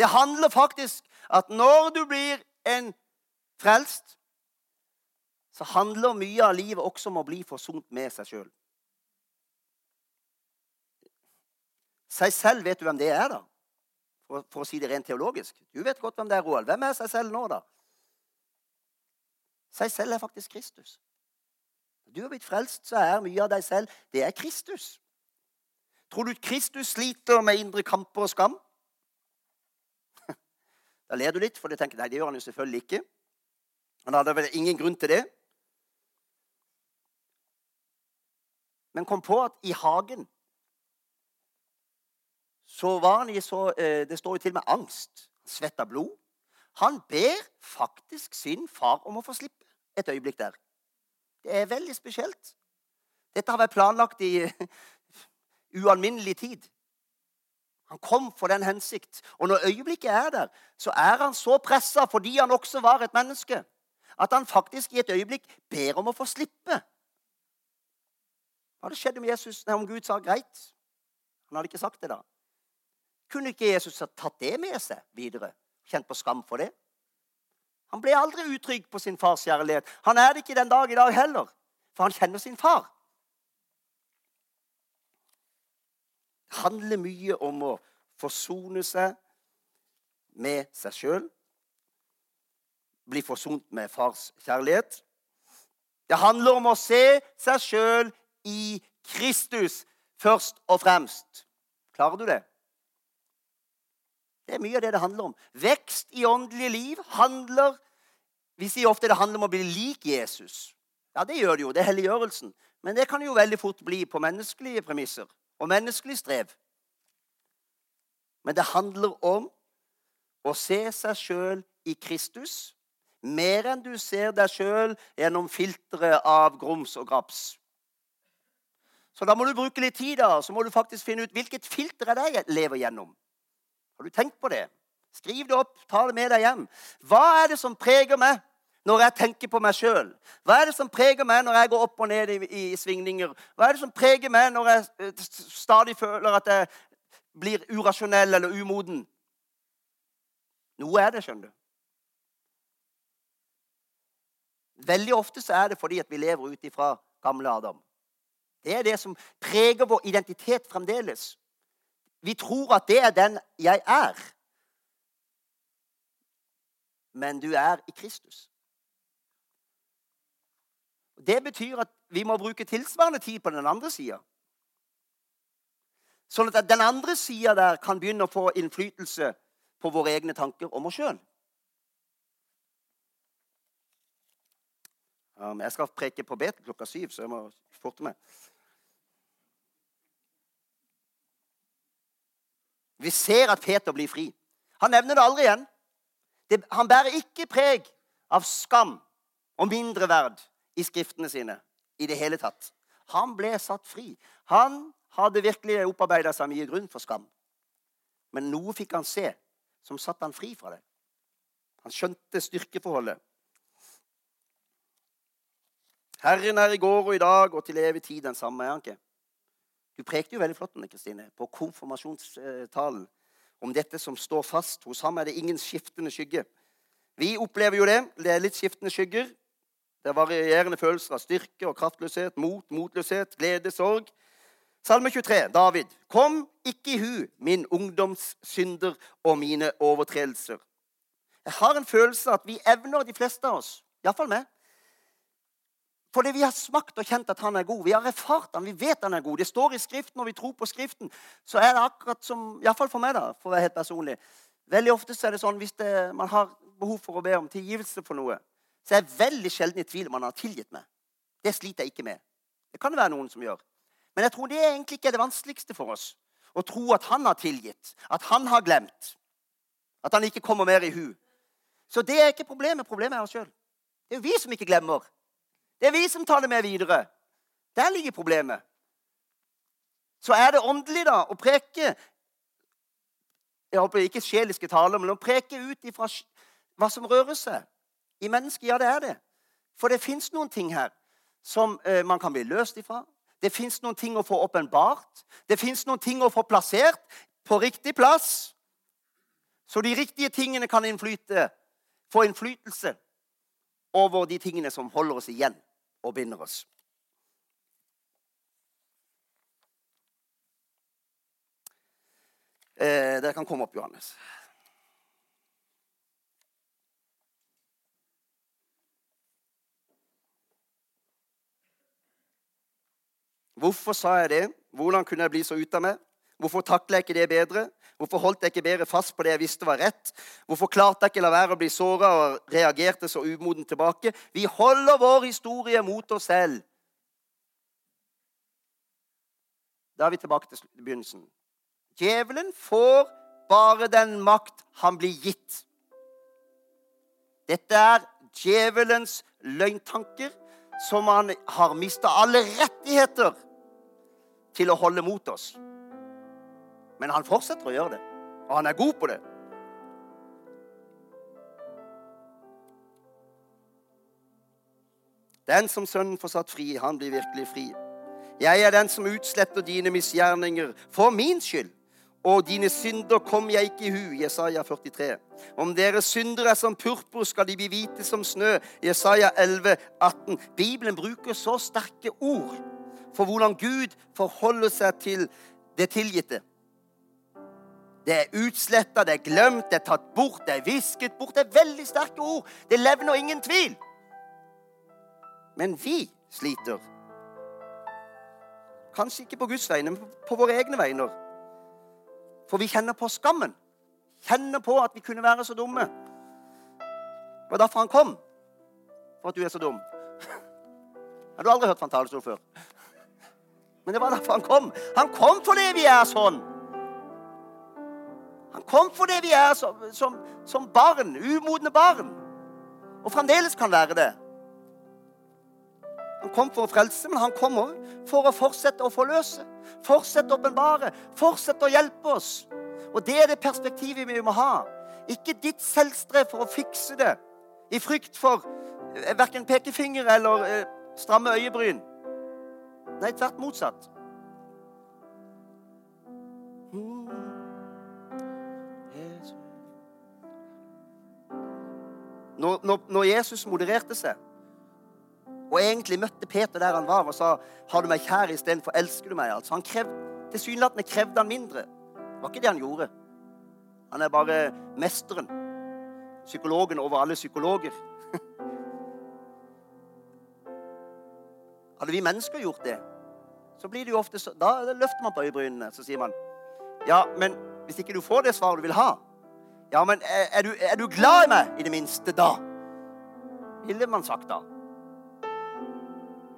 [0.00, 2.94] Det handler faktisk at når du blir en
[3.60, 4.16] frelst,
[5.52, 8.46] så handler mye av livet også om å bli forsont med seg sjøl.
[12.08, 13.42] Seg selv, vet du hvem det er, da?
[14.24, 15.52] For, for, å si det rent teologisk.
[15.74, 16.70] Du vet godt hvem det er, Roald.
[16.70, 17.60] Hvem er seg selv nå, da?
[19.76, 20.96] Seg selv er faktisk Kristus.
[22.06, 24.94] Når du har blitt frelst, så er mye av deg selv det er Kristus.
[26.08, 28.56] Tror du Kristus sliter med indre kamper og skam?
[31.10, 33.00] Da ler du litt, for du tenker nei, det gjør han jo selvfølgelig ikke.
[34.06, 35.24] Han hadde vel ingen grunn til det.
[38.94, 40.28] Men kom på at i hagen
[42.70, 45.26] så var han i så eh, Det står jo til med angst.
[45.46, 46.14] Svetta blod.
[46.78, 49.66] Han ber faktisk sin far om å få slippe
[49.98, 50.54] et øyeblikk der.
[51.42, 52.54] Det er veldig spesielt.
[53.34, 54.46] Dette har vært planlagt i
[55.82, 56.70] ualminnelig tid.
[57.90, 59.22] Han kom for den hensikt.
[59.38, 60.46] Og når øyeblikket er der,
[60.78, 63.64] så er han så pressa fordi han også var et menneske,
[64.18, 66.80] at han faktisk i et øyeblikk ber om å få slippe.
[68.80, 70.60] Hva hadde skjedd om, Jesus, nei, om Gud sa greit?
[71.48, 72.20] Han hadde ikke sagt det da.
[73.30, 75.50] Kunne ikke Jesus ha tatt det med seg videre?
[75.90, 76.70] Kjent på skam for det?
[77.90, 79.86] Han ble aldri utrygg på sin fars kjærlighet.
[80.06, 81.50] Han er det ikke den dag i dag heller,
[81.96, 82.86] for han kjenner sin far.
[86.50, 87.74] Handler mye om å
[88.20, 89.14] forsone seg
[90.40, 91.28] med seg sjøl.
[93.10, 95.00] Bli forsont med fars kjærlighet.
[96.10, 98.12] Det handler om å se seg sjøl
[98.46, 99.84] i Kristus
[100.20, 101.44] først og fremst.
[101.94, 102.40] Klarer du det?
[104.46, 105.36] Det er mye av det det handler om.
[105.62, 107.78] Vekst i åndelig liv handler
[108.60, 110.74] Vi sier ofte det handler om å bli lik Jesus.
[111.16, 111.70] Ja, det gjør det jo.
[111.72, 112.50] Det er helliggjørelsen.
[112.84, 115.24] Men det kan jo veldig fort bli på menneskelige premisser
[115.60, 116.50] og menneskelig strev.
[118.44, 119.50] Men det handler om
[120.44, 122.72] å se seg sjøl i Kristus
[123.20, 127.40] mer enn du ser deg sjøl gjennom filteret av grums og graps.
[129.12, 131.66] Så da må du bruke litt tid, da, så må du faktisk finne ut hvilket
[131.68, 133.10] filter er det jeg lever gjennom.
[133.98, 134.64] Har du tenkt på det?
[135.12, 136.62] Skriv det opp, ta det med deg hjem.
[137.10, 138.40] Hva er det som preger meg
[138.84, 140.08] når jeg tenker på meg sjøl?
[140.44, 143.34] Hva er det som preger meg når jeg går opp og ned i, i, svingninger?
[143.54, 146.68] Hva er det som preger meg når jeg eh, stadig føler at jeg
[147.40, 149.04] blir urasjonell eller umoden?
[150.80, 151.56] Noe er det, skjønner du.
[154.86, 157.82] Veldig ofte så er det fordi at vi lever ut ifra gamle Adam.
[158.64, 161.38] Det er det som preger vår identitet fremdeles.
[162.20, 164.16] Vi tror at det er den jeg er.
[167.12, 168.49] Men du er i Kristus.
[171.26, 174.18] Det betyr at vi må bruke tilsvarende tid på den andre sida.
[176.30, 179.32] Sånn at den andre sida der kan begynne å få innflytelse
[179.80, 181.18] på våre egne tanker om oss sjøl.
[185.40, 187.40] Jeg skal preke på Betel klokka syv, så jeg må
[187.80, 188.16] forte meg.
[193.00, 194.26] Vi ser at Peter blir fri.
[194.84, 195.64] Han nevner det aldri igjen.
[196.50, 197.88] Det, han bærer ikke preg
[198.28, 198.98] av skam
[199.56, 200.36] og mindreverd
[200.76, 201.56] i skriftene sine
[201.98, 202.72] i det hele tatt.
[203.14, 204.14] Han ble satt fri.
[204.52, 207.26] Han hadde virkelig opparbeida seg mye grunn for skam.
[208.32, 209.32] Men noe fikk han se
[209.86, 210.80] som satte han fri fra det.
[211.82, 213.18] Han skjønte styrkeforholdet.
[216.20, 218.82] Herren er i går og i dag og til evig tid den samme, er han
[218.82, 218.98] ikke?
[219.96, 223.06] Du prekte jo veldig flott Kristine, på konfirmasjonstalen.
[223.60, 224.84] Om dette som står fast.
[224.84, 226.44] Hos ham er det ingen skiftende skygge.
[227.16, 227.98] Vi opplever jo det.
[228.16, 229.28] Det er litt skiftende skygger.
[230.02, 234.08] Det er varierende følelser av styrke og kraftløshet, mot, motløshet, glede, sorg.
[234.86, 235.84] Salme 23, David.
[236.08, 238.94] Kom ikke i hu min ungdoms synder
[239.24, 240.56] og mine overtredelser.
[241.44, 244.48] Jeg har en følelse av at vi evner, de fleste av oss, iallfall meg,
[246.14, 247.84] fordi vi har smakt og kjent at han er god.
[247.84, 249.38] Vi har erfart han, vi vet han er god.
[249.38, 251.10] Det står i Skriften, og vi tror på Skriften.
[251.46, 254.16] Så er det akkurat som Iallfall for meg, da, for å være helt personlig.
[254.70, 258.02] Veldig ofte er det sånn hvis det, man har behov for å be om tilgivelse
[258.06, 258.40] for noe,
[258.84, 260.84] så er jeg veldig sjelden i tvil om han har tilgitt meg.
[261.44, 262.18] Det sliter jeg ikke med.
[262.72, 263.60] Det kan det være noen som gjør.
[264.16, 266.14] Men jeg tror det egentlig ikke er det vanskeligste for oss.
[266.54, 269.14] Å tro at han har tilgitt, at han har glemt,
[270.02, 271.12] at han ikke kommer mer i hu.
[271.90, 272.86] Så det er ikke problemet.
[272.86, 273.46] Problemet er oss sjøl.
[274.08, 275.04] Det er jo vi som ikke glemmer.
[275.80, 277.04] Det er vi som tar det med videre.
[277.76, 278.60] Der ligger problemet.
[280.20, 281.94] Så er det åndelig, da, å preke
[283.70, 286.08] Jeg håper ikke sjeliske taler, men å preke ut ifra
[286.74, 287.62] hva som rører seg
[288.20, 288.68] i mennesket.
[288.68, 289.16] Ja, det er det.
[289.80, 290.90] For det fins noen ting her
[291.42, 293.04] som eh, man kan bli løst ifra.
[293.42, 295.24] Det fins noen ting å få åpenbart.
[295.48, 297.00] Det fins noen ting å få plassert
[297.48, 298.54] på riktig plass.
[299.66, 301.48] Så de riktige tingene kan innflyte,
[302.12, 302.94] få innflytelse
[303.94, 305.54] over de tingene som holder oss igjen
[306.02, 306.64] og binder oss.
[312.80, 314.14] Eh, dere kan komme opp, Johannes.
[323.60, 324.46] Hvorfor sa jeg det?
[324.72, 326.00] Hvordan kunne jeg bli så ute av meg?
[326.40, 327.66] Hvorfor takla jeg ikke det bedre?
[328.00, 330.12] Hvorfor holdt jeg ikke bedre fast på det jeg visste var rett?
[330.48, 334.14] Hvorfor klarte jeg ikke la være å bli såra og reagerte så umoden tilbake?
[334.32, 336.62] Vi holder vår historie mot oss selv.
[339.98, 341.26] Da er vi tilbake til begynnelsen.
[342.00, 343.04] Djevelen får
[343.52, 345.60] bare den makt han blir gitt.
[347.50, 348.08] Dette er
[348.40, 350.32] djevelens løgntanker,
[350.88, 353.34] som han har mista alle rettigheter
[354.54, 355.52] til å holde mot oss.
[357.00, 358.00] Men han fortsetter å gjøre det.
[358.50, 359.20] Og han er god på det.
[365.50, 367.66] Den som Sønnen får satt fri, han blir virkelig fri.
[368.40, 371.70] Jeg er den som utsletter dine misgjerninger for min skyld.
[372.24, 374.16] Og dine synder kom jeg ikke i hu.
[374.20, 375.16] Jesaja 43.
[375.56, 378.58] Om deres synder er som purpur, skal de bli hvite som snø.
[378.84, 380.38] Jesaja 11, 18.
[380.56, 382.79] Bibelen bruker så sterke ord
[383.14, 385.28] for hvordan Gud forholder seg til
[385.78, 386.40] det tilgitte.
[388.06, 391.34] Det er utsletta, det er glemt, det er tatt bort, det er visket bort.
[391.34, 392.46] Det er veldig sterke ord.
[392.70, 393.76] Det levner ingen tvil.
[395.56, 396.78] Men vi sliter.
[398.96, 401.12] Kanskje ikke på Guds vegne, men på våre egne vegner.
[402.50, 403.54] For vi kjenner på skammen.
[404.26, 405.80] Kjenner på at vi kunne være så dumme.
[406.80, 408.16] Det var derfor han kom.
[409.20, 409.78] For at du er så dum.
[411.36, 412.36] Har du aldri hørt fra en talerstol før?
[413.84, 414.72] Men det var derfor han kom.
[414.96, 416.40] Han kom fordi vi er sånn.
[418.52, 420.16] Han kom fordi vi er som, som,
[420.46, 422.10] som barn, umodne barn.
[423.04, 424.10] Og fremdeles kan være det.
[426.20, 427.72] Han kom for å frelse, men han kommer
[428.08, 429.46] for å fortsette å forløse.
[429.86, 430.90] Fortsette å åpenbare.
[431.16, 432.30] Fortsette å hjelpe oss.
[432.92, 434.66] Og det er det perspektivet vi må ha.
[435.08, 437.14] Ikke ditt selvstrev for å fikse det
[437.72, 438.44] i frykt for
[438.96, 440.66] eh, verken pekefinger eller eh,
[440.98, 441.80] stramme øyebryn.
[443.00, 443.88] Nei, tvert motsatt.
[452.40, 454.16] Når, når, når, Jesus modererte seg
[455.50, 457.36] og egentlig møtte Peter der han var, og sa
[457.68, 459.86] 'Har du meg kjær istedenfor elsker du meg?' Altså, han krev,
[460.30, 461.58] Tilsynelatende krevde han mindre.
[461.58, 462.88] Det var ikke det han gjorde.
[463.92, 465.28] Han er bare mesteren.
[466.24, 467.70] Psykologen over alle psykologer.
[471.78, 472.78] Hadde vi mennesker gjort det,
[473.60, 476.12] så blir det jo ofte så, Da løfter man på øyebrynene så sier man
[476.88, 477.36] Ja, men
[477.66, 478.94] hvis ikke du får det svaret du vil ha
[479.72, 480.00] Ja, men
[480.32, 482.32] er du, er du glad i meg, i det minste, da?
[483.68, 484.40] Ville man sagt da.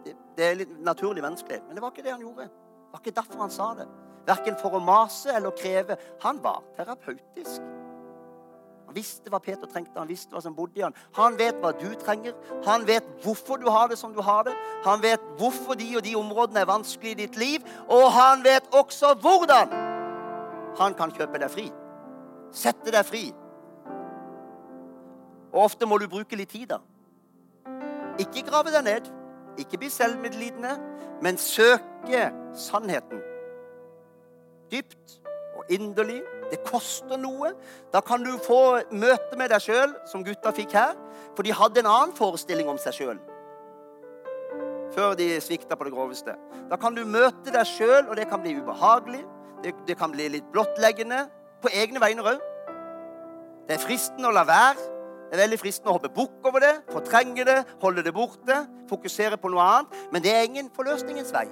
[0.04, 1.62] Det, det er litt naturlig menneskelig.
[1.64, 2.50] Men det var ikke det han gjorde.
[2.50, 3.86] Det var ikke derfor han sa det.
[4.28, 5.96] Verken for å mase eller kreve.
[6.26, 7.64] Han var terapeutisk.
[8.86, 10.96] Han visste hva Peter trengte, han visste hva som bodde i han.
[11.16, 12.34] Han vet hva du trenger.
[12.66, 14.56] Han vet hvorfor du har det som du har det.
[14.84, 17.64] Han vet hvorfor de og de områdene er vanskelig i ditt liv.
[17.88, 19.72] Og han vet også hvordan
[20.78, 21.68] han kan kjøpe deg fri.
[22.52, 23.24] Sette deg fri.
[25.52, 26.80] Og ofte må du bruke litt tid, da.
[28.20, 29.08] Ikke grave deg ned.
[29.60, 30.76] Ikke bli selvmedlidende,
[31.22, 33.20] men søke sannheten.
[34.72, 35.18] Dypt
[35.56, 36.22] og inderlig.
[36.52, 37.54] Det koster noe.
[37.92, 40.96] Da kan du få møte med deg sjøl, som gutta fikk her.
[41.32, 43.22] For de hadde en annen forestilling om seg sjøl
[44.92, 46.34] før de svikta på det groveste.
[46.70, 49.22] Da kan du møte deg sjøl, og det kan bli ubehagelig.
[49.64, 51.24] Det, det kan bli litt blottleggende.
[51.62, 52.42] På egne vegne òg.
[53.68, 54.88] Det er fristende å la være.
[55.30, 58.58] Det er veldig fristende å hoppe bukk over det, fortrenge det, holde det borte,
[58.90, 59.94] fokusere på noe annet.
[60.12, 61.46] Men det er ingen forløsningens vei.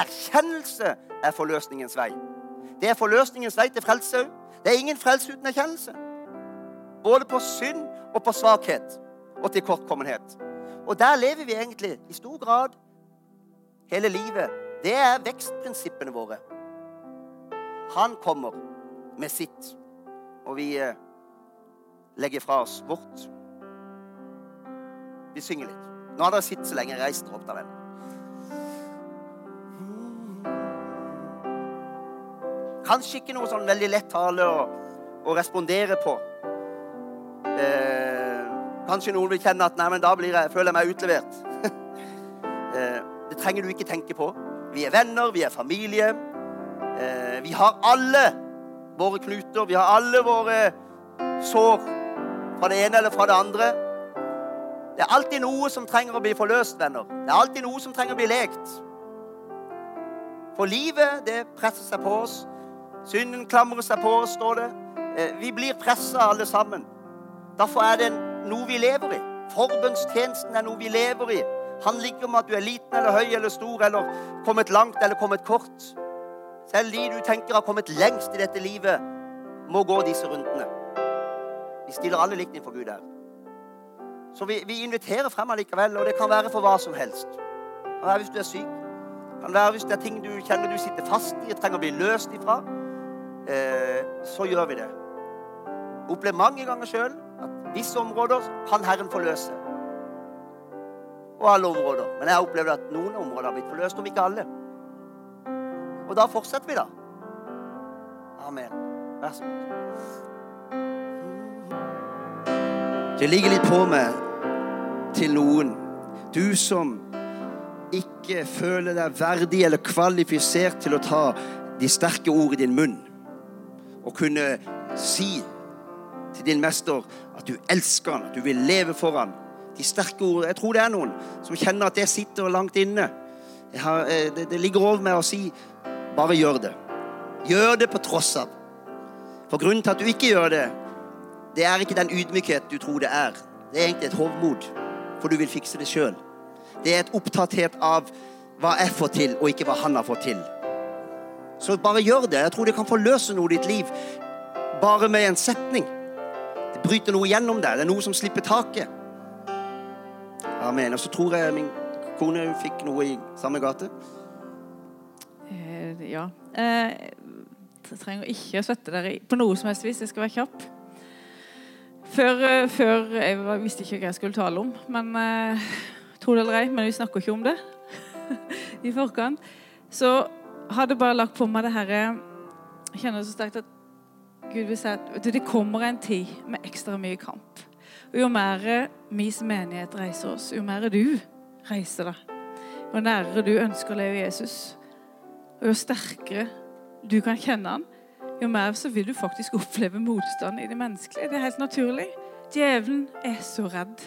[0.00, 2.10] Erkjennelse er forløsningens vei.
[2.82, 4.30] Det er forløsningens vei til frelse òg.
[4.64, 5.92] Det er ingen frelse uten erkjennelse.
[7.04, 8.96] Både på synd og på svakhet
[9.42, 10.34] og til kortkommenhet.
[10.86, 12.74] Og der lever vi egentlig i stor grad
[13.90, 14.50] hele livet.
[14.82, 16.40] Det er vekstprinsippene våre.
[17.96, 18.50] Han kommer
[19.18, 19.76] med sitt,
[20.46, 20.98] og vi eh,
[22.16, 23.28] legger fra oss vårt.
[25.34, 25.86] Vi synger litt.
[26.16, 26.98] Nå har dere sittet så lenge.
[26.98, 27.81] Reis dere opp, da vel.
[32.92, 34.64] Kanskje ikke noe sånn veldig lett tale å,
[35.24, 36.12] å respondere på.
[37.48, 38.42] Eh,
[38.84, 41.38] kanskje noen vil kjenne at nei, men da jeg, føler jeg meg utlevert.
[42.76, 42.98] eh,
[43.30, 44.28] det trenger du ikke tenke på.
[44.76, 46.10] Vi er venner, vi er familie.
[46.98, 48.26] Eh, vi har alle
[49.00, 50.60] våre knuter, vi har alle våre
[51.48, 51.88] sår
[52.60, 53.72] fra det ene eller fra det andre.
[55.00, 57.08] Det er alltid noe som trenger å bli forløst, venner.
[57.08, 58.78] Det er alltid noe som trenger å bli lekt.
[60.60, 62.42] For livet, det presser seg på oss.
[63.04, 64.68] Synden klamrer seg på står det.
[65.18, 66.84] Eh, vi blir pressa alle sammen.
[67.58, 68.10] Derfor er det
[68.48, 69.20] noe vi lever i.
[69.52, 71.40] Forbønnstjenesten er noe vi lever i.
[71.82, 74.12] Handler ikke om at du er liten eller høy eller stor eller
[74.46, 75.88] kommet langt eller kommet kort.
[76.70, 79.00] Selv de du tenker har kommet lengst i dette livet,
[79.70, 80.68] må gå disse rundene.
[81.86, 83.02] Vi stiller alle likt innenfor Gud her.
[84.34, 87.26] Så vi, vi inviterer frem allikevel, og det kan være for hva som helst.
[87.34, 88.70] Det kan være hvis du er syk.
[89.34, 91.80] Det kan være hvis det er ting du kjenner du sitter fast i og trenger
[91.80, 92.60] å bli løst ifra
[93.48, 94.88] eh, så gjør vi det.
[96.10, 97.12] Opplevd mange ganger sjøl
[97.42, 98.40] at visse områder
[98.70, 99.52] kan Herren forløse.
[101.40, 102.04] Og alle områder.
[102.18, 104.46] Men jeg har opplevd at noen områder har blitt forløst, om ikke alle.
[106.08, 106.86] Og da fortsetter vi, da.
[108.46, 108.72] Amen.
[109.22, 109.58] Vær så god.
[113.18, 114.14] Det ligger litt på meg
[115.14, 115.76] til noen.
[116.34, 116.96] Du som
[117.92, 121.24] ikke føler deg verdig eller kvalifisert til å ta
[121.78, 123.11] de sterke ord i din munn
[124.04, 124.46] å kunne
[124.98, 125.42] si
[126.36, 127.02] til din mester
[127.36, 129.32] at du elsker han, at du vil leve for han.
[129.76, 130.50] De sterke ordene.
[130.50, 131.12] Jeg tror det er noen
[131.46, 133.08] som kjenner at det sitter langt inne.
[133.82, 135.46] Har, eh, det, det, ligger over med å si
[136.16, 136.72] bare gjør det.
[137.48, 138.50] Gjør det på tross av.
[139.50, 140.66] For grunnen til at du ikke gjør det,
[141.56, 143.36] det er ikke den ydmykhet du tror det er.
[143.72, 144.68] Det er egentlig et hovmod,
[145.20, 146.14] for du vil fikse det sjøl.
[146.84, 148.08] Det er et opptatthet av
[148.60, 150.40] hva jeg får til, og ikke hva han har fått til.
[151.62, 152.40] Så bare gjør det.
[152.42, 153.90] Jeg tror det kan forløse noe i ditt liv
[154.82, 155.86] bare med en setning.
[156.74, 157.78] Det bryter noe gjennom deg.
[157.78, 158.90] Det er noe som slipper taket.
[160.62, 160.96] Amen.
[160.96, 161.70] Og så tror jeg min
[162.18, 163.90] kone fikk noe i samme gate.
[165.52, 166.26] Uh, ja.
[166.58, 166.90] Uh,
[167.92, 170.02] Jeg trenger ikke å svette dere på noe som helst vis.
[170.02, 170.68] Jeg skal være kjapp.
[172.12, 175.72] Før, eh, før Jeg visste ikke hva jeg skulle tale om, men uh,
[176.20, 177.54] tro det eller ei, men vi snakker ikke om det
[178.88, 179.40] i forkant.
[179.92, 180.10] Så
[180.76, 182.02] hadde bare lagt på meg det herre
[182.92, 183.70] Jeg kjenner så sterkt at
[184.52, 187.62] Gud vil si at det kommer en tid med ekstra mye kamp.
[188.12, 191.16] Og Jo mer vi som menighet reiser oss, jo mer du
[191.70, 192.34] reiser deg,
[192.92, 194.76] jo nærere du ønsker å leve Jesus,
[195.62, 196.48] og jo sterkere
[197.08, 197.86] du kan kjenne han,
[198.42, 201.30] jo mer så vil du faktisk oppleve motstand i det menneskelige.
[201.30, 202.08] Det er helt naturlig.
[202.52, 204.02] Djevelen er så redd.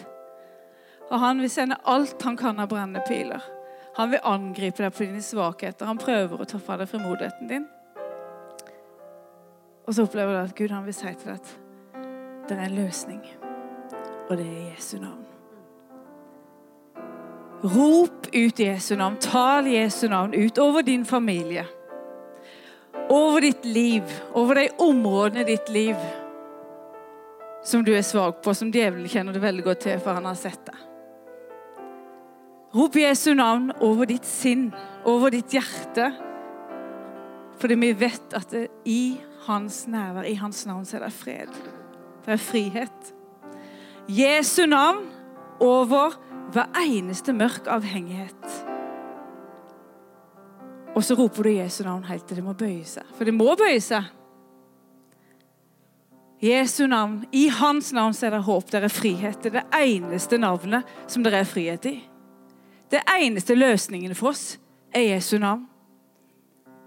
[1.10, 3.42] Og han vil sende alt han kan av brennende piler.
[3.96, 5.88] Han vil angripe deg på dine svakheter.
[5.88, 7.64] Han prøver å ta fra deg frimodigheten din.
[9.86, 11.54] Og så opplever du at Gud han vil si til deg at
[12.46, 13.22] det er en løsning,
[14.28, 15.24] og det er Jesu navn.
[17.66, 21.64] Rop ut Jesu navn, tal Jesu navn ut over din familie.
[23.10, 24.02] Over ditt liv,
[24.34, 26.06] over de områdene i ditt liv
[27.66, 30.38] som du er svak på, som djevelen kjenner det veldig godt til, for han har
[30.38, 30.85] sett det.
[32.76, 34.68] Rop Jesu navn over ditt sinn,
[35.08, 36.10] over ditt hjerte.
[37.56, 39.16] Fordi vi vet at det, i
[39.46, 41.54] hans nærvær, i hans navn, så er det fred.
[42.26, 43.12] Det er frihet.
[44.12, 45.06] Jesu navn
[45.62, 46.18] over
[46.52, 48.50] hver eneste mørk avhengighet.
[50.96, 53.08] Og så roper du Jesu navn helt til det må bøye seg.
[53.16, 54.04] For det må bøye seg.
[56.44, 57.22] Jesu navn.
[57.32, 59.40] I hans navn så er det håp, det er frihet.
[59.40, 61.96] Det er det eneste navnet som det er frihet i.
[62.90, 64.56] Det eneste løsningen for oss
[64.94, 65.64] er Jesu navn.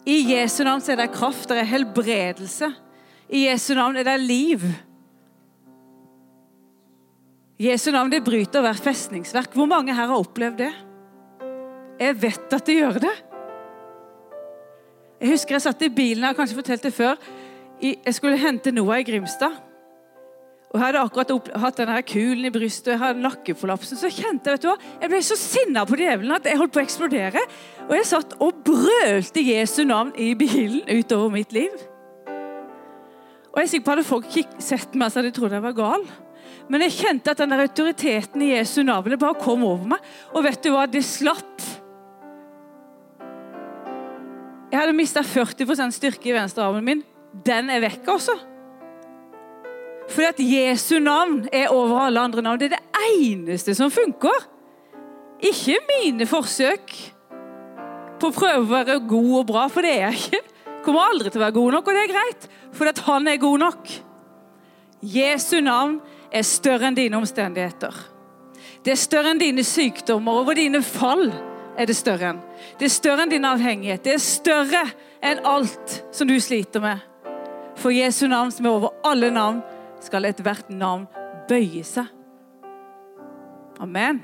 [0.07, 2.71] I Jesu navn er det kraft, det er helbredelse.
[3.29, 4.63] I Jesu navn er det liv.
[7.59, 9.53] Jesu navn det bryter hvert festningsverk.
[9.53, 10.71] Hvor mange her har opplevd det?
[11.99, 13.15] Jeg vet at det gjør det.
[15.19, 17.19] Jeg husker jeg satt i bilen jeg har kanskje fortalt det før.
[17.83, 19.68] Jeg skulle hente Noah i Grimstad.
[20.69, 23.97] Og Jeg hadde akkurat hatt denne kulen i brystet og jeg hadde nakkeforlapsen.
[23.97, 26.75] Så kjente jeg vet du hva, jeg ble så sinna på djevelen at jeg holdt
[26.75, 27.41] på å eksplodere.
[27.87, 31.73] Og jeg satt og brølte Jesu navn i bilen utover mitt liv.
[33.49, 34.29] Og jeg er sikker på Hadde folk
[34.61, 36.05] sett meg, så hadde de trodd jeg var gal.
[36.69, 40.05] Men jeg kjente at den der autoriteten i Jesu navn bare kom over meg.
[40.35, 40.85] Og vet du hva?
[40.85, 41.65] Det slapp.
[44.69, 47.03] Jeg hadde mista 40% styrke i venstrearmen min.
[47.33, 48.37] Den er vekk, altså.
[50.09, 52.59] Fordi at Jesu navn er over alle andre navn.
[52.59, 54.45] Det er det eneste som funker.
[55.39, 56.93] Ikke mine forsøk
[58.19, 60.41] på å prøve å være god og bra, for det er jeg ikke.
[60.83, 63.41] Kommer aldri til å være god nok, og det er greit, fordi at han er
[63.41, 63.91] god nok.
[64.99, 65.99] Jesu navn
[66.31, 67.95] er større enn dine omstendigheter.
[68.83, 70.41] Det er større enn dine sykdommer.
[70.41, 71.29] Over dine fall
[71.79, 72.41] er det større enn.
[72.79, 74.03] Det er større enn din avhengighet.
[74.03, 74.83] Det er større
[75.23, 77.03] enn alt som du sliter med.
[77.79, 79.61] For Jesu navn, som er over alle navn,
[80.03, 81.07] skal ethvert navn
[81.49, 82.09] bøye seg.
[83.79, 84.23] Amen.